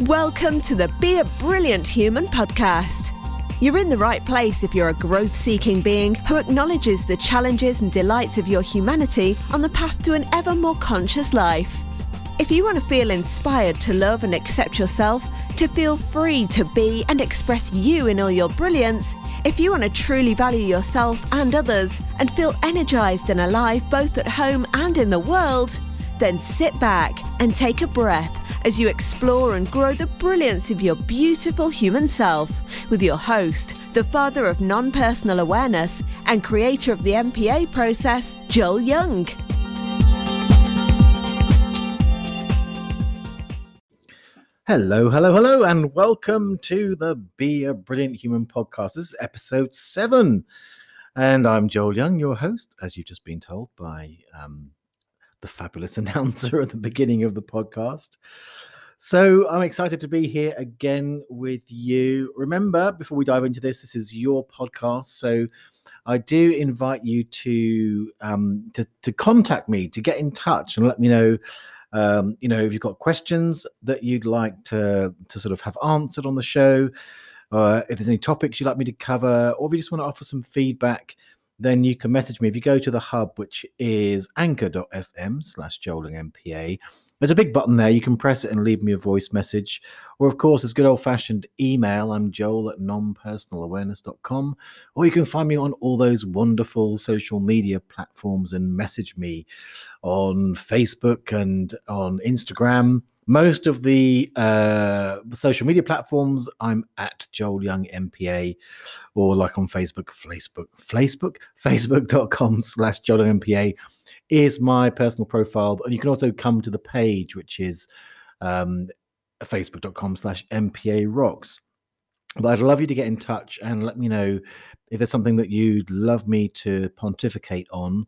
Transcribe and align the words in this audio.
Welcome 0.00 0.60
to 0.60 0.74
the 0.74 0.88
Be 1.00 1.20
a 1.20 1.24
Brilliant 1.24 1.86
Human 1.86 2.26
podcast. 2.26 3.14
You're 3.62 3.78
in 3.78 3.88
the 3.88 3.96
right 3.96 4.22
place 4.22 4.62
if 4.62 4.74
you're 4.74 4.90
a 4.90 4.94
growth 4.94 5.34
seeking 5.34 5.80
being 5.80 6.14
who 6.14 6.36
acknowledges 6.36 7.06
the 7.06 7.16
challenges 7.16 7.80
and 7.80 7.90
delights 7.90 8.36
of 8.36 8.46
your 8.46 8.60
humanity 8.60 9.38
on 9.54 9.62
the 9.62 9.70
path 9.70 10.02
to 10.02 10.12
an 10.12 10.26
ever 10.34 10.54
more 10.54 10.74
conscious 10.74 11.32
life. 11.32 11.82
If 12.38 12.50
you 12.50 12.62
want 12.62 12.78
to 12.78 12.84
feel 12.84 13.10
inspired 13.10 13.76
to 13.80 13.94
love 13.94 14.22
and 14.22 14.34
accept 14.34 14.78
yourself, 14.78 15.26
to 15.56 15.66
feel 15.66 15.96
free 15.96 16.46
to 16.48 16.66
be 16.74 17.02
and 17.08 17.18
express 17.18 17.72
you 17.72 18.08
in 18.08 18.20
all 18.20 18.30
your 18.30 18.50
brilliance, 18.50 19.14
if 19.46 19.58
you 19.58 19.70
want 19.70 19.82
to 19.84 19.88
truly 19.88 20.34
value 20.34 20.66
yourself 20.66 21.24
and 21.32 21.54
others 21.54 22.02
and 22.18 22.30
feel 22.30 22.54
energized 22.62 23.30
and 23.30 23.40
alive 23.40 23.88
both 23.88 24.18
at 24.18 24.28
home 24.28 24.66
and 24.74 24.98
in 24.98 25.08
the 25.08 25.18
world, 25.18 25.80
then 26.18 26.38
sit 26.38 26.78
back 26.80 27.12
and 27.40 27.54
take 27.54 27.82
a 27.82 27.86
breath 27.86 28.36
as 28.64 28.80
you 28.80 28.88
explore 28.88 29.56
and 29.56 29.70
grow 29.70 29.92
the 29.92 30.06
brilliance 30.06 30.70
of 30.70 30.80
your 30.80 30.94
beautiful 30.94 31.68
human 31.68 32.08
self 32.08 32.50
with 32.90 33.02
your 33.02 33.16
host, 33.16 33.80
the 33.94 34.04
father 34.04 34.46
of 34.46 34.60
non 34.60 34.90
personal 34.90 35.40
awareness 35.40 36.02
and 36.26 36.42
creator 36.42 36.92
of 36.92 37.02
the 37.02 37.12
NPA 37.12 37.72
process, 37.72 38.36
Joel 38.48 38.80
Young. 38.80 39.26
Hello, 44.66 45.08
hello, 45.08 45.32
hello, 45.32 45.62
and 45.62 45.94
welcome 45.94 46.58
to 46.62 46.96
the 46.96 47.14
Be 47.14 47.64
a 47.64 47.72
Brilliant 47.72 48.16
Human 48.16 48.46
podcast. 48.46 48.94
This 48.94 49.10
is 49.10 49.14
episode 49.20 49.72
seven. 49.72 50.44
And 51.14 51.46
I'm 51.46 51.68
Joel 51.68 51.96
Young, 51.96 52.18
your 52.18 52.34
host, 52.34 52.74
as 52.82 52.96
you've 52.96 53.06
just 53.06 53.24
been 53.24 53.38
told 53.38 53.68
by 53.76 54.18
um, 54.38 54.72
the 55.40 55.48
fabulous 55.48 55.98
announcer 55.98 56.60
at 56.60 56.70
the 56.70 56.76
beginning 56.76 57.24
of 57.24 57.34
the 57.34 57.42
podcast. 57.42 58.16
So 58.98 59.46
I'm 59.48 59.62
excited 59.62 60.00
to 60.00 60.08
be 60.08 60.26
here 60.26 60.54
again 60.56 61.22
with 61.28 61.62
you. 61.68 62.32
Remember, 62.34 62.92
before 62.92 63.18
we 63.18 63.26
dive 63.26 63.44
into 63.44 63.60
this, 63.60 63.82
this 63.82 63.94
is 63.94 64.16
your 64.16 64.46
podcast. 64.46 65.06
So 65.06 65.46
I 66.06 66.18
do 66.18 66.52
invite 66.52 67.04
you 67.04 67.24
to 67.24 68.12
um, 68.22 68.70
to, 68.72 68.86
to 69.02 69.12
contact 69.12 69.68
me, 69.68 69.88
to 69.88 70.00
get 70.00 70.16
in 70.16 70.30
touch, 70.30 70.78
and 70.78 70.86
let 70.86 70.98
me 70.98 71.08
know 71.08 71.36
um, 71.92 72.36
you 72.40 72.48
know, 72.48 72.62
if 72.62 72.72
you've 72.72 72.82
got 72.82 72.98
questions 72.98 73.66
that 73.82 74.02
you'd 74.02 74.26
like 74.26 74.62
to 74.64 75.14
to 75.28 75.40
sort 75.40 75.52
of 75.52 75.60
have 75.62 75.78
answered 75.84 76.26
on 76.26 76.34
the 76.34 76.42
show, 76.42 76.90
uh, 77.52 77.82
if 77.88 77.98
there's 77.98 78.08
any 78.08 78.18
topics 78.18 78.60
you'd 78.60 78.66
like 78.66 78.76
me 78.76 78.84
to 78.84 78.92
cover, 78.92 79.54
or 79.58 79.68
if 79.68 79.72
you 79.72 79.78
just 79.78 79.92
want 79.92 80.02
to 80.02 80.06
offer 80.06 80.24
some 80.24 80.42
feedback, 80.42 81.16
then 81.58 81.84
you 81.84 81.96
can 81.96 82.12
message 82.12 82.40
me. 82.40 82.48
If 82.48 82.54
you 82.54 82.62
go 82.62 82.78
to 82.78 82.90
the 82.90 83.00
hub, 83.00 83.32
which 83.36 83.64
is 83.78 84.28
anchor.fm 84.36 85.44
slash 85.44 85.80
MPA, 85.80 86.78
there's 87.18 87.30
a 87.30 87.36
big 87.36 87.52
button 87.52 87.76
there. 87.76 87.88
You 87.88 88.02
can 88.02 88.16
press 88.16 88.44
it 88.44 88.50
and 88.50 88.62
leave 88.62 88.82
me 88.82 88.92
a 88.92 88.98
voice 88.98 89.32
message. 89.32 89.80
Or, 90.18 90.28
of 90.28 90.36
course, 90.36 90.64
it's 90.64 90.74
good 90.74 90.84
old 90.84 91.02
fashioned 91.02 91.46
email. 91.58 92.12
I'm 92.12 92.30
joel 92.30 92.70
at 92.70 92.78
nonpersonalawareness.com. 92.78 94.56
Or 94.94 95.06
you 95.06 95.10
can 95.10 95.24
find 95.24 95.48
me 95.48 95.56
on 95.56 95.72
all 95.74 95.96
those 95.96 96.26
wonderful 96.26 96.98
social 96.98 97.40
media 97.40 97.80
platforms 97.80 98.52
and 98.52 98.76
message 98.76 99.16
me 99.16 99.46
on 100.02 100.54
Facebook 100.54 101.32
and 101.32 101.74
on 101.88 102.20
Instagram. 102.26 103.02
Most 103.28 103.66
of 103.66 103.82
the 103.82 104.30
uh, 104.36 105.18
social 105.32 105.66
media 105.66 105.82
platforms, 105.82 106.48
I'm 106.60 106.84
at 106.96 107.26
Joel 107.32 107.64
Young 107.64 107.86
MPA, 107.86 108.56
or 109.16 109.34
like 109.34 109.58
on 109.58 109.66
Facebook, 109.66 110.06
Facebook, 110.06 110.66
Facebook, 110.78 111.36
Facebook.com 111.64 112.60
slash 112.60 113.00
Joel 113.00 113.26
Young 113.26 113.40
MPA 113.40 113.74
is 114.28 114.60
my 114.60 114.90
personal 114.90 115.26
profile. 115.26 115.78
And 115.84 115.92
you 115.92 115.98
can 115.98 116.08
also 116.08 116.30
come 116.30 116.60
to 116.60 116.70
the 116.70 116.78
page, 116.78 117.34
which 117.34 117.58
is 117.58 117.88
um, 118.40 118.88
facebook.com 119.42 120.14
slash 120.14 120.46
MPA 120.48 121.06
rocks. 121.08 121.60
But 122.36 122.52
I'd 122.52 122.58
love 122.60 122.80
you 122.80 122.86
to 122.86 122.94
get 122.94 123.06
in 123.06 123.16
touch 123.16 123.58
and 123.62 123.84
let 123.84 123.98
me 123.98 124.08
know 124.08 124.38
if 124.90 124.98
there's 124.98 125.10
something 125.10 125.36
that 125.36 125.50
you'd 125.50 125.90
love 125.90 126.28
me 126.28 126.48
to 126.48 126.90
pontificate 126.90 127.66
on 127.72 128.06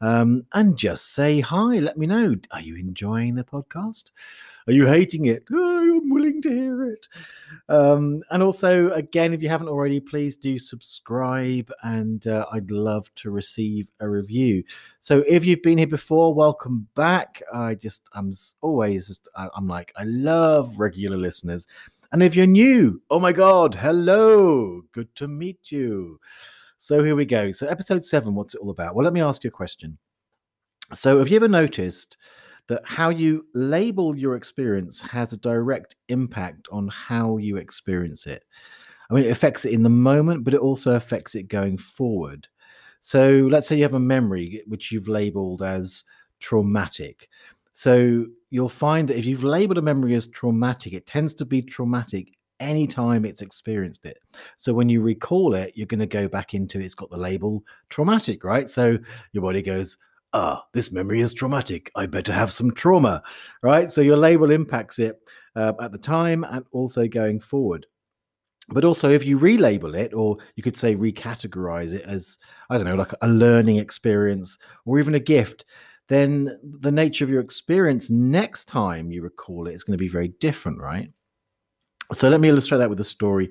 um, 0.00 0.44
and 0.52 0.76
just 0.76 1.14
say 1.14 1.40
hi. 1.40 1.78
Let 1.78 1.96
me 1.96 2.06
know. 2.06 2.34
Are 2.50 2.60
you 2.60 2.76
enjoying 2.76 3.34
the 3.34 3.44
podcast? 3.44 4.10
Are 4.66 4.72
you 4.72 4.86
hating 4.86 5.26
it? 5.26 5.44
Oh, 5.52 6.00
I'm 6.02 6.10
willing 6.10 6.42
to 6.42 6.50
hear 6.50 6.84
it. 6.84 7.08
Um, 7.68 8.22
and 8.30 8.42
also, 8.42 8.90
again, 8.90 9.32
if 9.32 9.42
you 9.42 9.48
haven't 9.48 9.68
already, 9.68 9.98
please 9.98 10.36
do 10.36 10.58
subscribe, 10.58 11.72
and 11.82 12.26
uh, 12.26 12.46
I'd 12.52 12.70
love 12.70 13.12
to 13.16 13.30
receive 13.30 13.88
a 14.00 14.08
review. 14.08 14.62
So, 15.00 15.24
if 15.26 15.46
you've 15.46 15.62
been 15.62 15.78
here 15.78 15.86
before, 15.86 16.34
welcome 16.34 16.86
back. 16.94 17.42
I 17.52 17.74
just, 17.74 18.08
I'm 18.12 18.32
always 18.60 19.06
just, 19.06 19.28
I'm 19.36 19.66
like, 19.66 19.92
I 19.96 20.04
love 20.04 20.78
regular 20.78 21.16
listeners. 21.16 21.66
And 22.12 22.22
if 22.22 22.36
you're 22.36 22.46
new, 22.46 23.02
oh 23.10 23.18
my 23.18 23.32
God, 23.32 23.74
hello, 23.74 24.82
good 24.92 25.14
to 25.16 25.28
meet 25.28 25.72
you. 25.72 26.20
So 26.78 27.02
here 27.02 27.16
we 27.16 27.24
go. 27.24 27.52
So 27.52 27.66
episode 27.66 28.04
seven, 28.04 28.34
what's 28.34 28.54
it 28.54 28.60
all 28.60 28.70
about? 28.70 28.94
Well, 28.94 29.04
let 29.04 29.12
me 29.12 29.22
ask 29.22 29.44
you 29.44 29.48
a 29.48 29.52
question. 29.52 29.98
So 30.94 31.18
have 31.18 31.28
you 31.28 31.36
ever 31.36 31.48
noticed 31.48 32.16
that 32.68 32.82
how 32.84 33.08
you 33.08 33.46
label 33.54 34.16
your 34.16 34.36
experience 34.36 35.00
has 35.00 35.32
a 35.32 35.38
direct 35.38 35.96
impact 36.08 36.68
on 36.70 36.88
how 36.88 37.38
you 37.38 37.56
experience 37.56 38.26
it? 38.26 38.44
I 39.10 39.14
mean, 39.14 39.24
it 39.24 39.30
affects 39.30 39.64
it 39.64 39.72
in 39.72 39.82
the 39.82 39.88
moment, 39.88 40.44
but 40.44 40.54
it 40.54 40.60
also 40.60 40.94
affects 40.96 41.34
it 41.34 41.44
going 41.44 41.78
forward. 41.78 42.48
So 43.00 43.48
let's 43.50 43.68
say 43.68 43.76
you 43.76 43.84
have 43.84 43.94
a 43.94 44.00
memory 44.00 44.62
which 44.66 44.90
you've 44.90 45.08
labeled 45.08 45.62
as 45.62 46.04
traumatic. 46.40 47.28
So 47.72 48.26
you'll 48.50 48.68
find 48.68 49.08
that 49.08 49.18
if 49.18 49.26
you've 49.26 49.44
labeled 49.44 49.78
a 49.78 49.82
memory 49.82 50.14
as 50.14 50.26
traumatic, 50.26 50.92
it 50.92 51.06
tends 51.06 51.34
to 51.34 51.44
be 51.44 51.62
traumatic 51.62 52.35
anytime 52.60 53.24
it's 53.24 53.42
experienced 53.42 54.04
it. 54.04 54.18
So 54.56 54.72
when 54.72 54.88
you 54.88 55.00
recall 55.00 55.54
it, 55.54 55.72
you're 55.74 55.86
going 55.86 56.00
to 56.00 56.06
go 56.06 56.28
back 56.28 56.54
into 56.54 56.80
it's 56.80 56.94
got 56.94 57.10
the 57.10 57.16
label 57.16 57.62
traumatic, 57.88 58.44
right? 58.44 58.68
So 58.68 58.98
your 59.32 59.42
body 59.42 59.62
goes, 59.62 59.96
ah, 60.32 60.64
this 60.72 60.92
memory 60.92 61.20
is 61.20 61.32
traumatic. 61.32 61.90
I 61.94 62.06
better 62.06 62.32
have 62.32 62.52
some 62.52 62.72
trauma, 62.72 63.22
right? 63.62 63.90
So 63.90 64.00
your 64.00 64.16
label 64.16 64.50
impacts 64.50 64.98
it 64.98 65.20
uh, 65.54 65.72
at 65.80 65.92
the 65.92 65.98
time 65.98 66.44
and 66.44 66.64
also 66.72 67.08
going 67.08 67.40
forward. 67.40 67.86
But 68.68 68.84
also, 68.84 69.10
if 69.10 69.24
you 69.24 69.38
relabel 69.38 69.96
it, 69.96 70.12
or 70.12 70.38
you 70.56 70.62
could 70.62 70.76
say 70.76 70.96
recategorize 70.96 71.94
it 71.94 72.02
as, 72.02 72.36
I 72.68 72.76
don't 72.76 72.86
know, 72.86 72.96
like 72.96 73.12
a 73.22 73.28
learning 73.28 73.76
experience 73.76 74.58
or 74.84 74.98
even 74.98 75.14
a 75.14 75.20
gift, 75.20 75.64
then 76.08 76.58
the 76.80 76.90
nature 76.90 77.24
of 77.24 77.30
your 77.30 77.40
experience 77.40 78.10
next 78.10 78.66
time 78.66 79.12
you 79.12 79.22
recall 79.22 79.68
it 79.68 79.74
is 79.74 79.84
going 79.84 79.96
to 79.96 80.02
be 80.02 80.08
very 80.08 80.28
different, 80.40 80.80
right? 80.80 81.10
So 82.12 82.28
let 82.28 82.40
me 82.40 82.48
illustrate 82.48 82.78
that 82.78 82.90
with 82.90 83.00
a 83.00 83.04
story. 83.04 83.50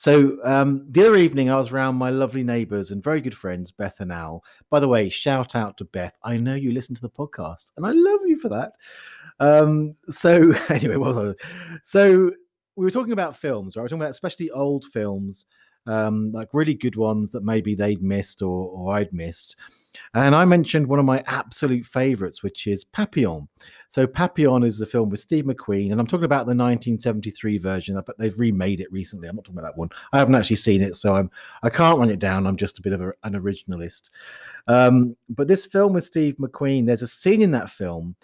So 0.00 0.38
um, 0.44 0.86
the 0.90 1.02
other 1.02 1.16
evening, 1.16 1.50
I 1.50 1.56
was 1.56 1.70
around 1.70 1.96
my 1.96 2.08
lovely 2.08 2.42
neighbours 2.42 2.90
and 2.90 3.04
very 3.04 3.20
good 3.20 3.36
friends, 3.36 3.70
Beth 3.70 4.00
and 4.00 4.10
Al. 4.10 4.42
By 4.70 4.80
the 4.80 4.88
way, 4.88 5.10
shout 5.10 5.54
out 5.54 5.76
to 5.76 5.84
Beth. 5.84 6.16
I 6.22 6.38
know 6.38 6.54
you 6.54 6.72
listen 6.72 6.94
to 6.94 7.02
the 7.02 7.10
podcast, 7.10 7.72
and 7.76 7.84
I 7.84 7.90
love 7.92 8.20
you 8.24 8.38
for 8.38 8.48
that. 8.48 8.72
Um, 9.40 9.94
so 10.08 10.54
anyway, 10.70 11.34
so 11.82 12.30
we 12.76 12.84
were 12.84 12.90
talking 12.90 13.12
about 13.12 13.36
films, 13.36 13.76
right? 13.76 13.82
We 13.82 13.86
are 13.86 13.88
talking 13.88 14.00
about 14.00 14.10
especially 14.10 14.50
old 14.50 14.86
films, 14.86 15.44
um, 15.86 16.32
like 16.32 16.48
really 16.54 16.74
good 16.74 16.96
ones 16.96 17.30
that 17.32 17.44
maybe 17.44 17.74
they'd 17.74 18.02
missed 18.02 18.40
or, 18.40 18.68
or 18.68 18.94
I'd 18.94 19.12
missed. 19.12 19.56
And 20.14 20.34
I 20.34 20.44
mentioned 20.44 20.86
one 20.86 20.98
of 20.98 21.04
my 21.04 21.22
absolute 21.26 21.84
favorites, 21.86 22.42
which 22.42 22.66
is 22.66 22.84
Papillon. 22.84 23.48
So, 23.88 24.06
Papillon 24.06 24.62
is 24.62 24.80
a 24.80 24.86
film 24.86 25.10
with 25.10 25.20
Steve 25.20 25.44
McQueen, 25.44 25.90
and 25.90 26.00
I'm 26.00 26.06
talking 26.06 26.24
about 26.24 26.46
the 26.46 26.54
1973 26.54 27.58
version, 27.58 28.00
but 28.06 28.16
they've 28.18 28.38
remade 28.38 28.80
it 28.80 28.92
recently. 28.92 29.28
I'm 29.28 29.36
not 29.36 29.44
talking 29.44 29.58
about 29.58 29.72
that 29.74 29.78
one. 29.78 29.90
I 30.12 30.18
haven't 30.18 30.34
actually 30.34 30.56
seen 30.56 30.82
it, 30.82 30.96
so 30.96 31.14
I'm 31.14 31.30
I 31.62 31.70
can't 31.70 31.98
run 31.98 32.10
it 32.10 32.18
down. 32.18 32.46
I'm 32.46 32.56
just 32.56 32.78
a 32.78 32.82
bit 32.82 32.92
of 32.92 33.00
a, 33.00 33.12
an 33.24 33.34
originalist. 33.34 34.10
Um, 34.68 35.16
but 35.28 35.48
this 35.48 35.66
film 35.66 35.92
with 35.92 36.04
Steve 36.04 36.36
McQueen, 36.36 36.86
there's 36.86 37.02
a 37.02 37.06
scene 37.06 37.42
in 37.42 37.50
that 37.52 37.70
film 37.70 38.14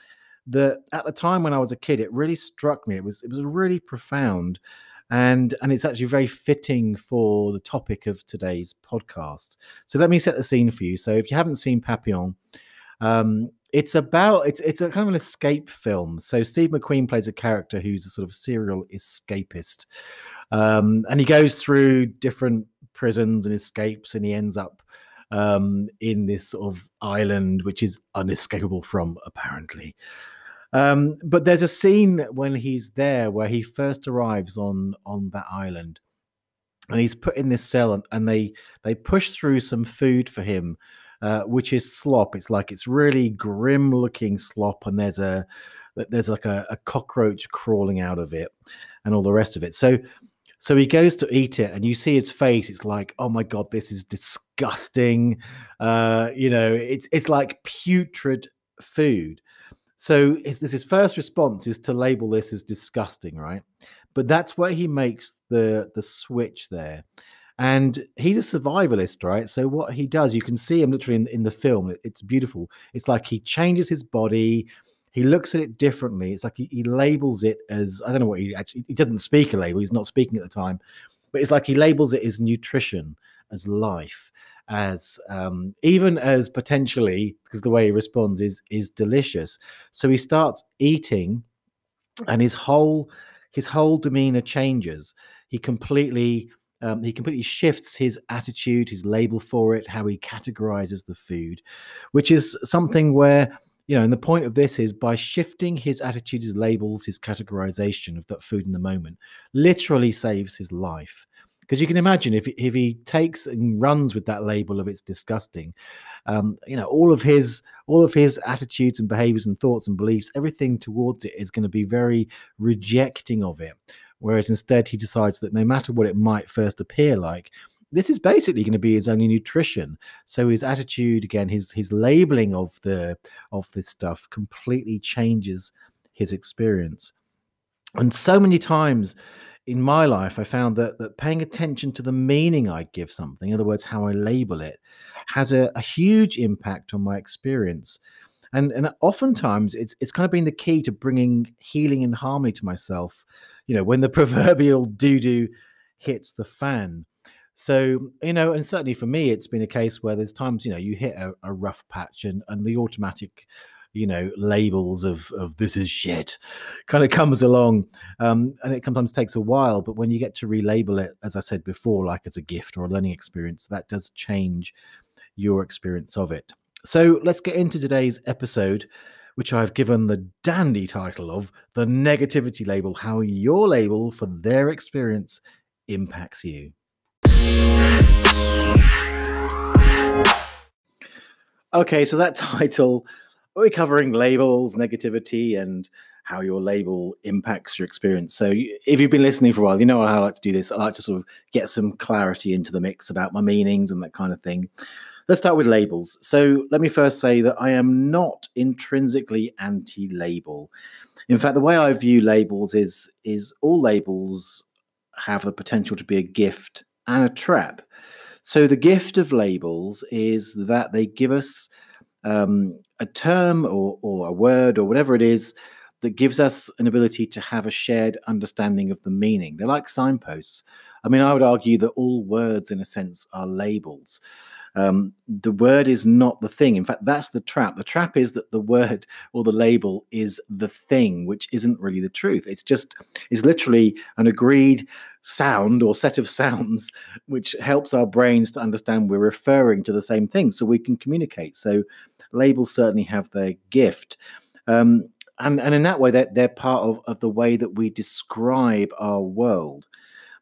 that 0.46 0.78
at 0.92 1.04
the 1.04 1.12
time 1.12 1.42
when 1.42 1.52
I 1.52 1.58
was 1.58 1.72
a 1.72 1.76
kid, 1.76 2.00
it 2.00 2.12
really 2.12 2.36
struck 2.36 2.86
me. 2.86 2.96
It 2.96 3.04
was 3.04 3.22
it 3.22 3.30
was 3.30 3.40
a 3.40 3.46
really 3.46 3.80
profound 3.80 4.60
and 5.10 5.54
and 5.62 5.72
it's 5.72 5.84
actually 5.84 6.06
very 6.06 6.26
fitting 6.26 6.96
for 6.96 7.52
the 7.52 7.60
topic 7.60 8.06
of 8.06 8.24
today's 8.26 8.74
podcast. 8.84 9.56
So 9.86 9.98
let 9.98 10.10
me 10.10 10.18
set 10.18 10.36
the 10.36 10.42
scene 10.42 10.70
for 10.70 10.84
you. 10.84 10.96
So 10.96 11.12
if 11.12 11.30
you 11.30 11.36
haven't 11.36 11.56
seen 11.56 11.80
Papillon, 11.80 12.34
um, 13.00 13.50
it's 13.72 13.94
about 13.94 14.46
it's 14.48 14.60
it's 14.60 14.80
a 14.80 14.88
kind 14.88 15.02
of 15.02 15.08
an 15.08 15.14
escape 15.14 15.68
film. 15.68 16.18
So 16.18 16.42
Steve 16.42 16.70
McQueen 16.70 17.08
plays 17.08 17.28
a 17.28 17.32
character 17.32 17.80
who's 17.80 18.06
a 18.06 18.10
sort 18.10 18.28
of 18.28 18.34
serial 18.34 18.84
escapist, 18.92 19.86
um, 20.50 21.04
and 21.10 21.20
he 21.20 21.26
goes 21.26 21.60
through 21.60 22.06
different 22.06 22.66
prisons 22.92 23.46
and 23.46 23.54
escapes, 23.54 24.14
and 24.14 24.24
he 24.24 24.32
ends 24.32 24.56
up 24.56 24.82
um, 25.30 25.88
in 26.00 26.26
this 26.26 26.50
sort 26.50 26.74
of 26.74 26.88
island 27.00 27.62
which 27.62 27.82
is 27.82 28.00
unescapable 28.14 28.82
from 28.82 29.18
apparently. 29.26 29.94
Um, 30.72 31.18
but 31.24 31.44
there's 31.44 31.62
a 31.62 31.68
scene 31.68 32.18
when 32.30 32.54
he's 32.54 32.90
there 32.90 33.30
where 33.30 33.48
he 33.48 33.62
first 33.62 34.08
arrives 34.08 34.56
on 34.56 34.94
on 35.04 35.30
that 35.30 35.46
island, 35.50 36.00
and 36.90 37.00
he's 37.00 37.14
put 37.14 37.36
in 37.36 37.48
this 37.48 37.64
cell, 37.64 37.94
and, 37.94 38.04
and 38.12 38.28
they 38.28 38.52
they 38.82 38.94
push 38.94 39.30
through 39.30 39.60
some 39.60 39.84
food 39.84 40.28
for 40.28 40.42
him, 40.42 40.76
uh, 41.22 41.42
which 41.42 41.72
is 41.72 41.96
slop. 41.96 42.36
It's 42.36 42.50
like 42.50 42.72
it's 42.72 42.86
really 42.86 43.30
grim 43.30 43.90
looking 43.94 44.38
slop, 44.38 44.86
and 44.86 44.98
there's 44.98 45.18
a 45.18 45.46
there's 46.10 46.28
like 46.28 46.44
a, 46.44 46.66
a 46.68 46.76
cockroach 46.76 47.48
crawling 47.50 48.00
out 48.00 48.18
of 48.18 48.34
it 48.34 48.48
and 49.04 49.14
all 49.14 49.22
the 49.22 49.32
rest 49.32 49.56
of 49.56 49.62
it. 49.62 49.74
So 49.74 49.98
so 50.58 50.76
he 50.76 50.86
goes 50.86 51.16
to 51.16 51.28
eat 51.34 51.60
it, 51.60 51.72
and 51.72 51.84
you 51.84 51.94
see 51.94 52.14
his 52.14 52.30
face. 52.30 52.70
It's 52.70 52.84
like, 52.84 53.14
oh 53.18 53.28
my 53.28 53.42
god, 53.42 53.70
this 53.70 53.92
is 53.92 54.04
disgusting. 54.04 55.38
Uh, 55.80 56.30
you 56.34 56.50
know, 56.50 56.72
it's 56.74 57.08
it's 57.12 57.28
like 57.28 57.62
putrid 57.62 58.48
food. 58.80 59.40
So 59.96 60.36
his, 60.44 60.60
his 60.60 60.84
first 60.84 61.16
response 61.16 61.66
is 61.66 61.78
to 61.80 61.92
label 61.92 62.28
this 62.28 62.52
as 62.52 62.62
disgusting, 62.62 63.36
right? 63.36 63.62
But 64.14 64.28
that's 64.28 64.56
where 64.56 64.72
he 64.72 64.86
makes 64.86 65.34
the 65.48 65.90
the 65.94 66.02
switch 66.02 66.68
there. 66.70 67.04
And 67.58 68.06
he's 68.16 68.36
a 68.36 68.58
survivalist, 68.58 69.24
right? 69.24 69.48
So 69.48 69.66
what 69.66 69.94
he 69.94 70.06
does, 70.06 70.34
you 70.34 70.42
can 70.42 70.58
see 70.58 70.82
him 70.82 70.90
literally 70.90 71.16
in, 71.16 71.26
in 71.28 71.42
the 71.42 71.50
film. 71.50 71.94
It's 72.04 72.20
beautiful. 72.20 72.70
It's 72.92 73.08
like 73.08 73.26
he 73.26 73.40
changes 73.40 73.88
his 73.88 74.02
body, 74.02 74.66
he 75.16 75.24
looks 75.24 75.54
at 75.54 75.62
it 75.62 75.78
differently. 75.78 76.34
It's 76.34 76.44
like 76.44 76.58
he, 76.58 76.68
he, 76.70 76.82
labels 76.82 77.42
it 77.42 77.56
as 77.70 78.02
I 78.06 78.10
don't 78.10 78.20
know 78.20 78.26
what 78.26 78.38
he 78.38 78.54
actually 78.54 78.84
he 78.86 78.92
doesn't 78.92 79.16
speak 79.16 79.54
a 79.54 79.56
label. 79.56 79.80
He's 79.80 79.90
not 79.90 80.04
speaking 80.04 80.36
at 80.36 80.42
the 80.42 80.48
time, 80.50 80.78
but 81.32 81.40
it's 81.40 81.50
like 81.50 81.66
he 81.66 81.74
labels 81.74 82.12
it 82.12 82.22
as 82.22 82.38
nutrition, 82.38 83.16
as 83.50 83.66
life, 83.66 84.30
as 84.68 85.18
um, 85.28 85.74
even 85.82 86.18
as 86.18 86.48
potentially 86.48 87.36
because 87.44 87.60
the 87.60 87.70
way 87.70 87.86
he 87.86 87.90
responds 87.90 88.40
is 88.40 88.62
is 88.70 88.90
delicious. 88.90 89.58
So 89.92 90.08
he 90.08 90.16
starts 90.16 90.64
eating, 90.78 91.42
and 92.28 92.40
his 92.40 92.54
whole 92.54 93.10
his 93.52 93.66
whole 93.66 93.98
demeanor 93.98 94.40
changes. 94.40 95.14
He 95.48 95.58
completely 95.58 96.50
um, 96.82 97.02
he 97.02 97.12
completely 97.12 97.42
shifts 97.42 97.96
his 97.96 98.18
attitude, 98.28 98.88
his 98.88 99.04
label 99.04 99.40
for 99.40 99.74
it, 99.74 99.88
how 99.88 100.06
he 100.06 100.18
categorizes 100.18 101.06
the 101.06 101.14
food, 101.14 101.62
which 102.12 102.30
is 102.30 102.58
something 102.64 103.14
where 103.14 103.58
you 103.86 103.96
know, 103.96 104.02
and 104.02 104.12
the 104.12 104.16
point 104.16 104.44
of 104.44 104.54
this 104.54 104.78
is 104.78 104.92
by 104.92 105.14
shifting 105.14 105.76
his 105.76 106.00
attitude, 106.00 106.42
his 106.42 106.56
labels, 106.56 107.04
his 107.04 107.18
categorization 107.18 108.18
of 108.18 108.26
that 108.26 108.42
food 108.42 108.66
in 108.66 108.72
the 108.72 108.78
moment, 108.80 109.16
literally 109.54 110.10
saves 110.10 110.56
his 110.56 110.72
life. 110.72 111.26
Because 111.66 111.80
you 111.80 111.88
can 111.88 111.96
imagine 111.96 112.32
if 112.32 112.46
if 112.46 112.74
he 112.74 112.94
takes 113.06 113.48
and 113.48 113.80
runs 113.80 114.14
with 114.14 114.24
that 114.26 114.44
label 114.44 114.78
of 114.78 114.86
it's 114.86 115.00
disgusting, 115.00 115.74
um, 116.26 116.58
you 116.66 116.76
know, 116.76 116.84
all 116.84 117.12
of 117.12 117.22
his 117.22 117.62
all 117.88 118.04
of 118.04 118.14
his 118.14 118.38
attitudes 118.46 119.00
and 119.00 119.08
behaviors 119.08 119.46
and 119.46 119.58
thoughts 119.58 119.88
and 119.88 119.96
beliefs, 119.96 120.30
everything 120.36 120.78
towards 120.78 121.24
it 121.24 121.34
is 121.36 121.50
going 121.50 121.64
to 121.64 121.68
be 121.68 121.84
very 121.84 122.28
rejecting 122.58 123.42
of 123.42 123.60
it. 123.60 123.72
Whereas 124.20 124.48
instead, 124.48 124.86
he 124.86 124.96
decides 124.96 125.40
that 125.40 125.52
no 125.52 125.64
matter 125.64 125.92
what 125.92 126.06
it 126.06 126.16
might 126.16 126.48
first 126.48 126.80
appear 126.80 127.16
like, 127.16 127.50
this 127.92 128.10
is 128.10 128.18
basically 128.18 128.62
going 128.62 128.72
to 128.72 128.78
be 128.78 128.94
his 128.94 129.08
only 129.08 129.28
nutrition. 129.28 129.98
So 130.24 130.48
his 130.48 130.62
attitude, 130.62 131.24
again, 131.24 131.48
his 131.48 131.72
his 131.72 131.92
labeling 131.92 132.54
of 132.54 132.80
the 132.82 133.18
of 133.50 133.70
this 133.72 133.88
stuff 133.88 134.28
completely 134.30 134.98
changes 134.98 135.72
his 136.12 136.32
experience. 136.32 137.12
And 137.94 138.12
so 138.12 138.38
many 138.38 138.58
times 138.58 139.16
in 139.66 139.80
my 139.80 140.06
life, 140.06 140.38
I 140.38 140.44
found 140.44 140.76
that 140.76 140.98
that 140.98 141.18
paying 141.18 141.42
attention 141.42 141.92
to 141.92 142.02
the 142.02 142.12
meaning 142.12 142.68
I 142.68 142.84
give 142.92 143.10
something, 143.10 143.48
in 143.48 143.54
other 143.54 143.64
words, 143.64 143.84
how 143.84 144.06
I 144.06 144.12
label 144.12 144.60
it, 144.60 144.78
has 145.28 145.52
a, 145.52 145.70
a 145.74 145.80
huge 145.80 146.38
impact 146.38 146.94
on 146.94 147.00
my 147.02 147.16
experience. 147.16 147.98
And 148.52 148.70
and 148.72 148.90
oftentimes 149.00 149.74
it's 149.74 149.94
it's 150.00 150.12
kind 150.12 150.24
of 150.24 150.30
been 150.30 150.44
the 150.44 150.52
key 150.52 150.82
to 150.82 150.92
bringing 150.92 151.52
healing 151.58 152.04
and 152.04 152.14
harmony 152.14 152.52
to 152.52 152.64
myself. 152.64 153.24
You 153.66 153.74
know, 153.74 153.82
when 153.82 154.00
the 154.00 154.08
proverbial 154.20 154.84
doo 154.84 155.18
doo 155.18 155.48
hits 155.98 156.32
the 156.32 156.44
fan. 156.44 157.04
So, 157.58 158.10
you 158.22 158.34
know, 158.34 158.52
and 158.52 158.66
certainly 158.66 158.92
for 158.92 159.06
me, 159.06 159.30
it's 159.30 159.46
been 159.46 159.62
a 159.62 159.66
case 159.66 160.02
where 160.02 160.14
there's 160.14 160.32
times, 160.32 160.66
you 160.66 160.72
know, 160.72 160.76
you 160.76 160.94
hit 160.94 161.16
a, 161.16 161.32
a 161.42 161.52
rough 161.54 161.82
patch 161.88 162.24
and, 162.24 162.42
and 162.48 162.66
the 162.66 162.76
automatic, 162.76 163.46
you 163.96 164.06
know, 164.06 164.30
labels 164.36 165.04
of, 165.04 165.30
of 165.32 165.56
this 165.56 165.76
is 165.76 165.88
shit 165.88 166.38
kind 166.86 167.02
of 167.02 167.10
comes 167.10 167.42
along. 167.42 167.86
Um, 168.20 168.54
and 168.62 168.74
it 168.74 168.84
sometimes 168.84 169.10
takes 169.10 169.36
a 169.36 169.40
while, 169.40 169.80
but 169.80 169.96
when 169.96 170.10
you 170.10 170.18
get 170.18 170.34
to 170.36 170.46
relabel 170.46 171.00
it, 171.02 171.12
as 171.24 171.34
I 171.34 171.40
said 171.40 171.64
before, 171.64 172.04
like 172.04 172.22
as 172.26 172.36
a 172.36 172.42
gift 172.42 172.76
or 172.76 172.84
a 172.84 172.88
learning 172.88 173.12
experience, 173.12 173.66
that 173.68 173.88
does 173.88 174.10
change 174.10 174.74
your 175.34 175.62
experience 175.62 176.16
of 176.16 176.30
it. 176.30 176.52
So 176.84 177.20
let's 177.24 177.40
get 177.40 177.56
into 177.56 177.78
today's 177.78 178.20
episode, 178.26 178.86
which 179.36 179.52
I've 179.52 179.74
given 179.74 180.06
the 180.06 180.26
dandy 180.42 180.86
title 180.86 181.30
of 181.30 181.50
The 181.72 181.86
Negativity 181.86 182.66
Label 182.66 182.94
How 182.94 183.20
Your 183.20 183.66
Label 183.66 184.10
for 184.10 184.26
Their 184.26 184.68
Experience 184.68 185.40
Impacts 185.88 186.44
You. 186.44 186.72
Okay, 191.74 192.04
so 192.06 192.16
that 192.16 192.34
title, 192.36 193.06
we're 193.56 193.70
covering 193.70 194.12
labels, 194.12 194.76
negativity, 194.76 195.58
and 195.58 195.88
how 196.24 196.40
your 196.40 196.60
label 196.60 197.14
impacts 197.22 197.78
your 197.78 197.86
experience. 197.86 198.34
So, 198.34 198.52
if 198.52 199.00
you've 199.00 199.10
been 199.10 199.22
listening 199.22 199.52
for 199.52 199.62
a 199.62 199.64
while, 199.64 199.80
you 199.80 199.86
know 199.86 200.06
how 200.06 200.18
I 200.18 200.24
like 200.24 200.34
to 200.34 200.40
do 200.40 200.52
this. 200.52 200.70
I 200.70 200.76
like 200.76 200.94
to 200.94 201.02
sort 201.02 201.20
of 201.20 201.26
get 201.52 201.70
some 201.70 201.92
clarity 201.92 202.52
into 202.52 202.72
the 202.72 202.80
mix 202.80 203.10
about 203.10 203.32
my 203.32 203.40
meanings 203.40 203.90
and 203.90 204.02
that 204.02 204.12
kind 204.12 204.32
of 204.32 204.40
thing. 204.40 204.68
Let's 205.28 205.40
start 205.40 205.56
with 205.56 205.66
labels. 205.66 206.18
So, 206.20 206.66
let 206.70 206.80
me 206.80 206.88
first 206.88 207.20
say 207.20 207.40
that 207.40 207.56
I 207.60 207.70
am 207.70 208.10
not 208.10 208.48
intrinsically 208.56 209.54
anti 209.58 210.08
label. 210.08 210.70
In 211.28 211.38
fact, 211.38 211.54
the 211.54 211.60
way 211.60 211.76
I 211.76 211.92
view 211.92 212.20
labels 212.20 212.74
is 212.74 213.10
is 213.24 213.54
all 213.62 213.80
labels 213.80 214.64
have 215.16 215.44
the 215.44 215.52
potential 215.52 215.96
to 215.96 216.04
be 216.04 216.18
a 216.18 216.22
gift 216.22 216.84
and 217.06 217.24
a 217.24 217.32
trap. 217.32 217.82
So 218.42 218.66
the 218.66 218.76
gift 218.76 219.18
of 219.18 219.32
labels 219.32 220.04
is 220.12 220.54
that 220.66 220.92
they 220.92 221.06
give 221.06 221.32
us 221.32 221.68
um, 222.26 222.78
a 222.98 223.06
term 223.06 223.64
or, 223.64 223.98
or 224.02 224.28
a 224.28 224.32
word 224.32 224.78
or 224.78 224.84
whatever 224.84 225.14
it 225.14 225.22
is 225.22 225.54
that 226.00 226.16
gives 226.16 226.40
us 226.40 226.68
an 226.78 226.86
ability 226.86 227.26
to 227.26 227.40
have 227.40 227.66
a 227.66 227.70
shared 227.70 228.18
understanding 228.26 228.90
of 228.90 229.00
the 229.02 229.10
meaning. 229.10 229.56
They're 229.56 229.66
like 229.66 229.88
signposts. 229.88 230.64
I 231.04 231.08
mean, 231.08 231.22
I 231.22 231.32
would 231.32 231.42
argue 231.42 231.78
that 231.78 231.90
all 231.90 232.24
words, 232.24 232.70
in 232.70 232.80
a 232.80 232.84
sense, 232.84 233.26
are 233.32 233.46
labels 233.46 234.20
um, 234.76 235.14
the 235.26 235.52
word 235.52 235.88
is 235.88 236.04
not 236.04 236.40
the 236.42 236.50
thing. 236.50 236.76
In 236.76 236.84
fact, 236.84 237.04
that's 237.04 237.30
the 237.30 237.40
trap. 237.40 237.76
The 237.76 237.84
trap 237.84 238.16
is 238.16 238.32
that 238.32 238.50
the 238.50 238.60
word 238.60 239.06
or 239.32 239.42
the 239.42 239.50
label 239.50 240.04
is 240.10 240.40
the 240.50 240.68
thing, 240.68 241.24
which 241.24 241.48
isn't 241.50 241.80
really 241.80 242.00
the 242.00 242.10
truth. 242.10 242.46
It's 242.46 242.62
just, 242.62 242.94
it's 243.30 243.44
literally 243.44 243.96
an 244.18 244.26
agreed 244.26 244.86
sound 245.22 245.82
or 245.82 245.94
set 245.94 246.18
of 246.18 246.28
sounds 246.36 246.92
which 247.26 247.56
helps 247.60 247.94
our 247.94 248.06
brains 248.06 248.50
to 248.52 248.60
understand 248.60 249.08
we're 249.08 249.18
referring 249.18 249.82
to 249.84 249.92
the 249.92 250.02
same 250.02 250.28
thing 250.28 250.52
so 250.52 250.66
we 250.66 250.78
can 250.78 250.96
communicate. 250.98 251.56
So 251.56 251.82
labels 252.32 252.72
certainly 252.72 253.04
have 253.04 253.30
their 253.30 253.54
gift. 253.70 254.18
Um, 254.66 255.04
and, 255.38 255.58
and 255.58 255.74
in 255.74 255.82
that 255.84 256.00
way, 256.00 256.10
they're, 256.10 256.28
they're 256.32 256.48
part 256.48 256.82
of, 256.82 257.00
of 257.06 257.20
the 257.20 257.28
way 257.30 257.56
that 257.56 257.76
we 257.76 257.88
describe 257.88 258.90
our 258.98 259.22
world. 259.22 259.86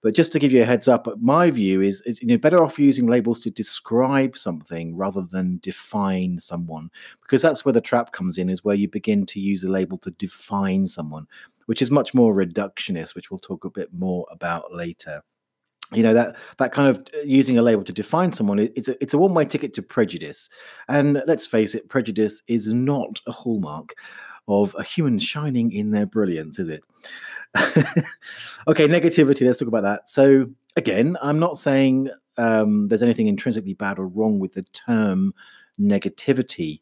But 0.05 0.15
just 0.15 0.33
to 0.33 0.39
give 0.39 0.53
you 0.53 0.61
a 0.61 0.67
heads 0.67 0.87
up, 0.87 1.09
my 1.19 1.51
view 1.51 1.81
is, 1.81 2.03
is 2.03 2.21
you 2.21 2.29
know 2.29 2.37
better 2.37 2.63
off 2.63 2.79
using 2.79 3.07
labels 3.07 3.41
to 3.41 3.51
describe 3.51 4.37
something 4.37 4.95
rather 4.95 5.23
than 5.23 5.61
define 5.63 6.39
someone, 6.39 6.91
because 7.23 7.41
that's 7.41 7.65
where 7.65 7.73
the 7.73 7.81
trap 7.81 8.13
comes 8.13 8.37
in. 8.37 8.51
Is 8.51 8.63
where 8.63 8.77
you 8.77 8.87
begin 8.87 9.25
to 9.25 9.41
use 9.41 9.65
a 9.65 9.71
label 9.71 9.97
to 9.99 10.11
define 10.11 10.87
someone, 10.87 11.27
which 11.65 11.81
is 11.81 11.91
much 11.91 12.13
more 12.13 12.35
reductionist, 12.35 13.15
which 13.15 13.31
we'll 13.31 13.39
talk 13.39 13.65
a 13.65 13.71
bit 13.71 13.95
more 13.95 14.27
about 14.31 14.75
later 14.75 15.23
you 15.93 16.03
know 16.03 16.15
that 16.15 16.37
that 16.59 16.73
kind 16.73 16.89
of 16.89 17.07
uh, 17.15 17.21
using 17.25 17.59
a 17.59 17.63
label 17.63 17.85
to 17.85 17.93
define 17.93 18.33
someone 18.33 18.59
it's 18.59 18.89
a, 18.89 19.03
it's 19.03 19.13
a 19.13 19.19
one-way 19.19 19.45
ticket 19.45 19.75
to 19.75 19.83
prejudice 19.83 20.49
and 20.89 21.23
let's 21.27 21.47
face 21.47 21.75
it 21.75 21.89
prejudice 21.91 22.43
is 22.49 22.73
not 22.73 23.21
a 23.27 23.33
hallmark 23.33 23.95
of 24.49 24.75
a 24.79 24.83
human 24.83 25.19
shining 25.19 25.71
in 25.73 25.91
their 25.91 26.07
brilliance 26.07 26.59
is 26.59 26.71
it 26.71 26.83
okay, 28.69 28.89
negativity. 28.89 29.47
Let's 29.47 29.59
talk 29.59 29.69
about 29.69 29.85
that. 29.85 30.09
So 30.09 30.47
again, 30.77 31.17
I'm 31.23 31.39
not 31.39 31.59
saying 31.59 32.11
um, 32.37 32.89
there's 32.89 33.03
anything 33.03 33.29
intrinsically 33.29 33.75
bad 33.75 33.99
or 33.99 34.09
wrong 34.09 34.39
with 34.39 34.55
the 34.55 34.63
term 34.63 35.35
negativity. 35.81 36.81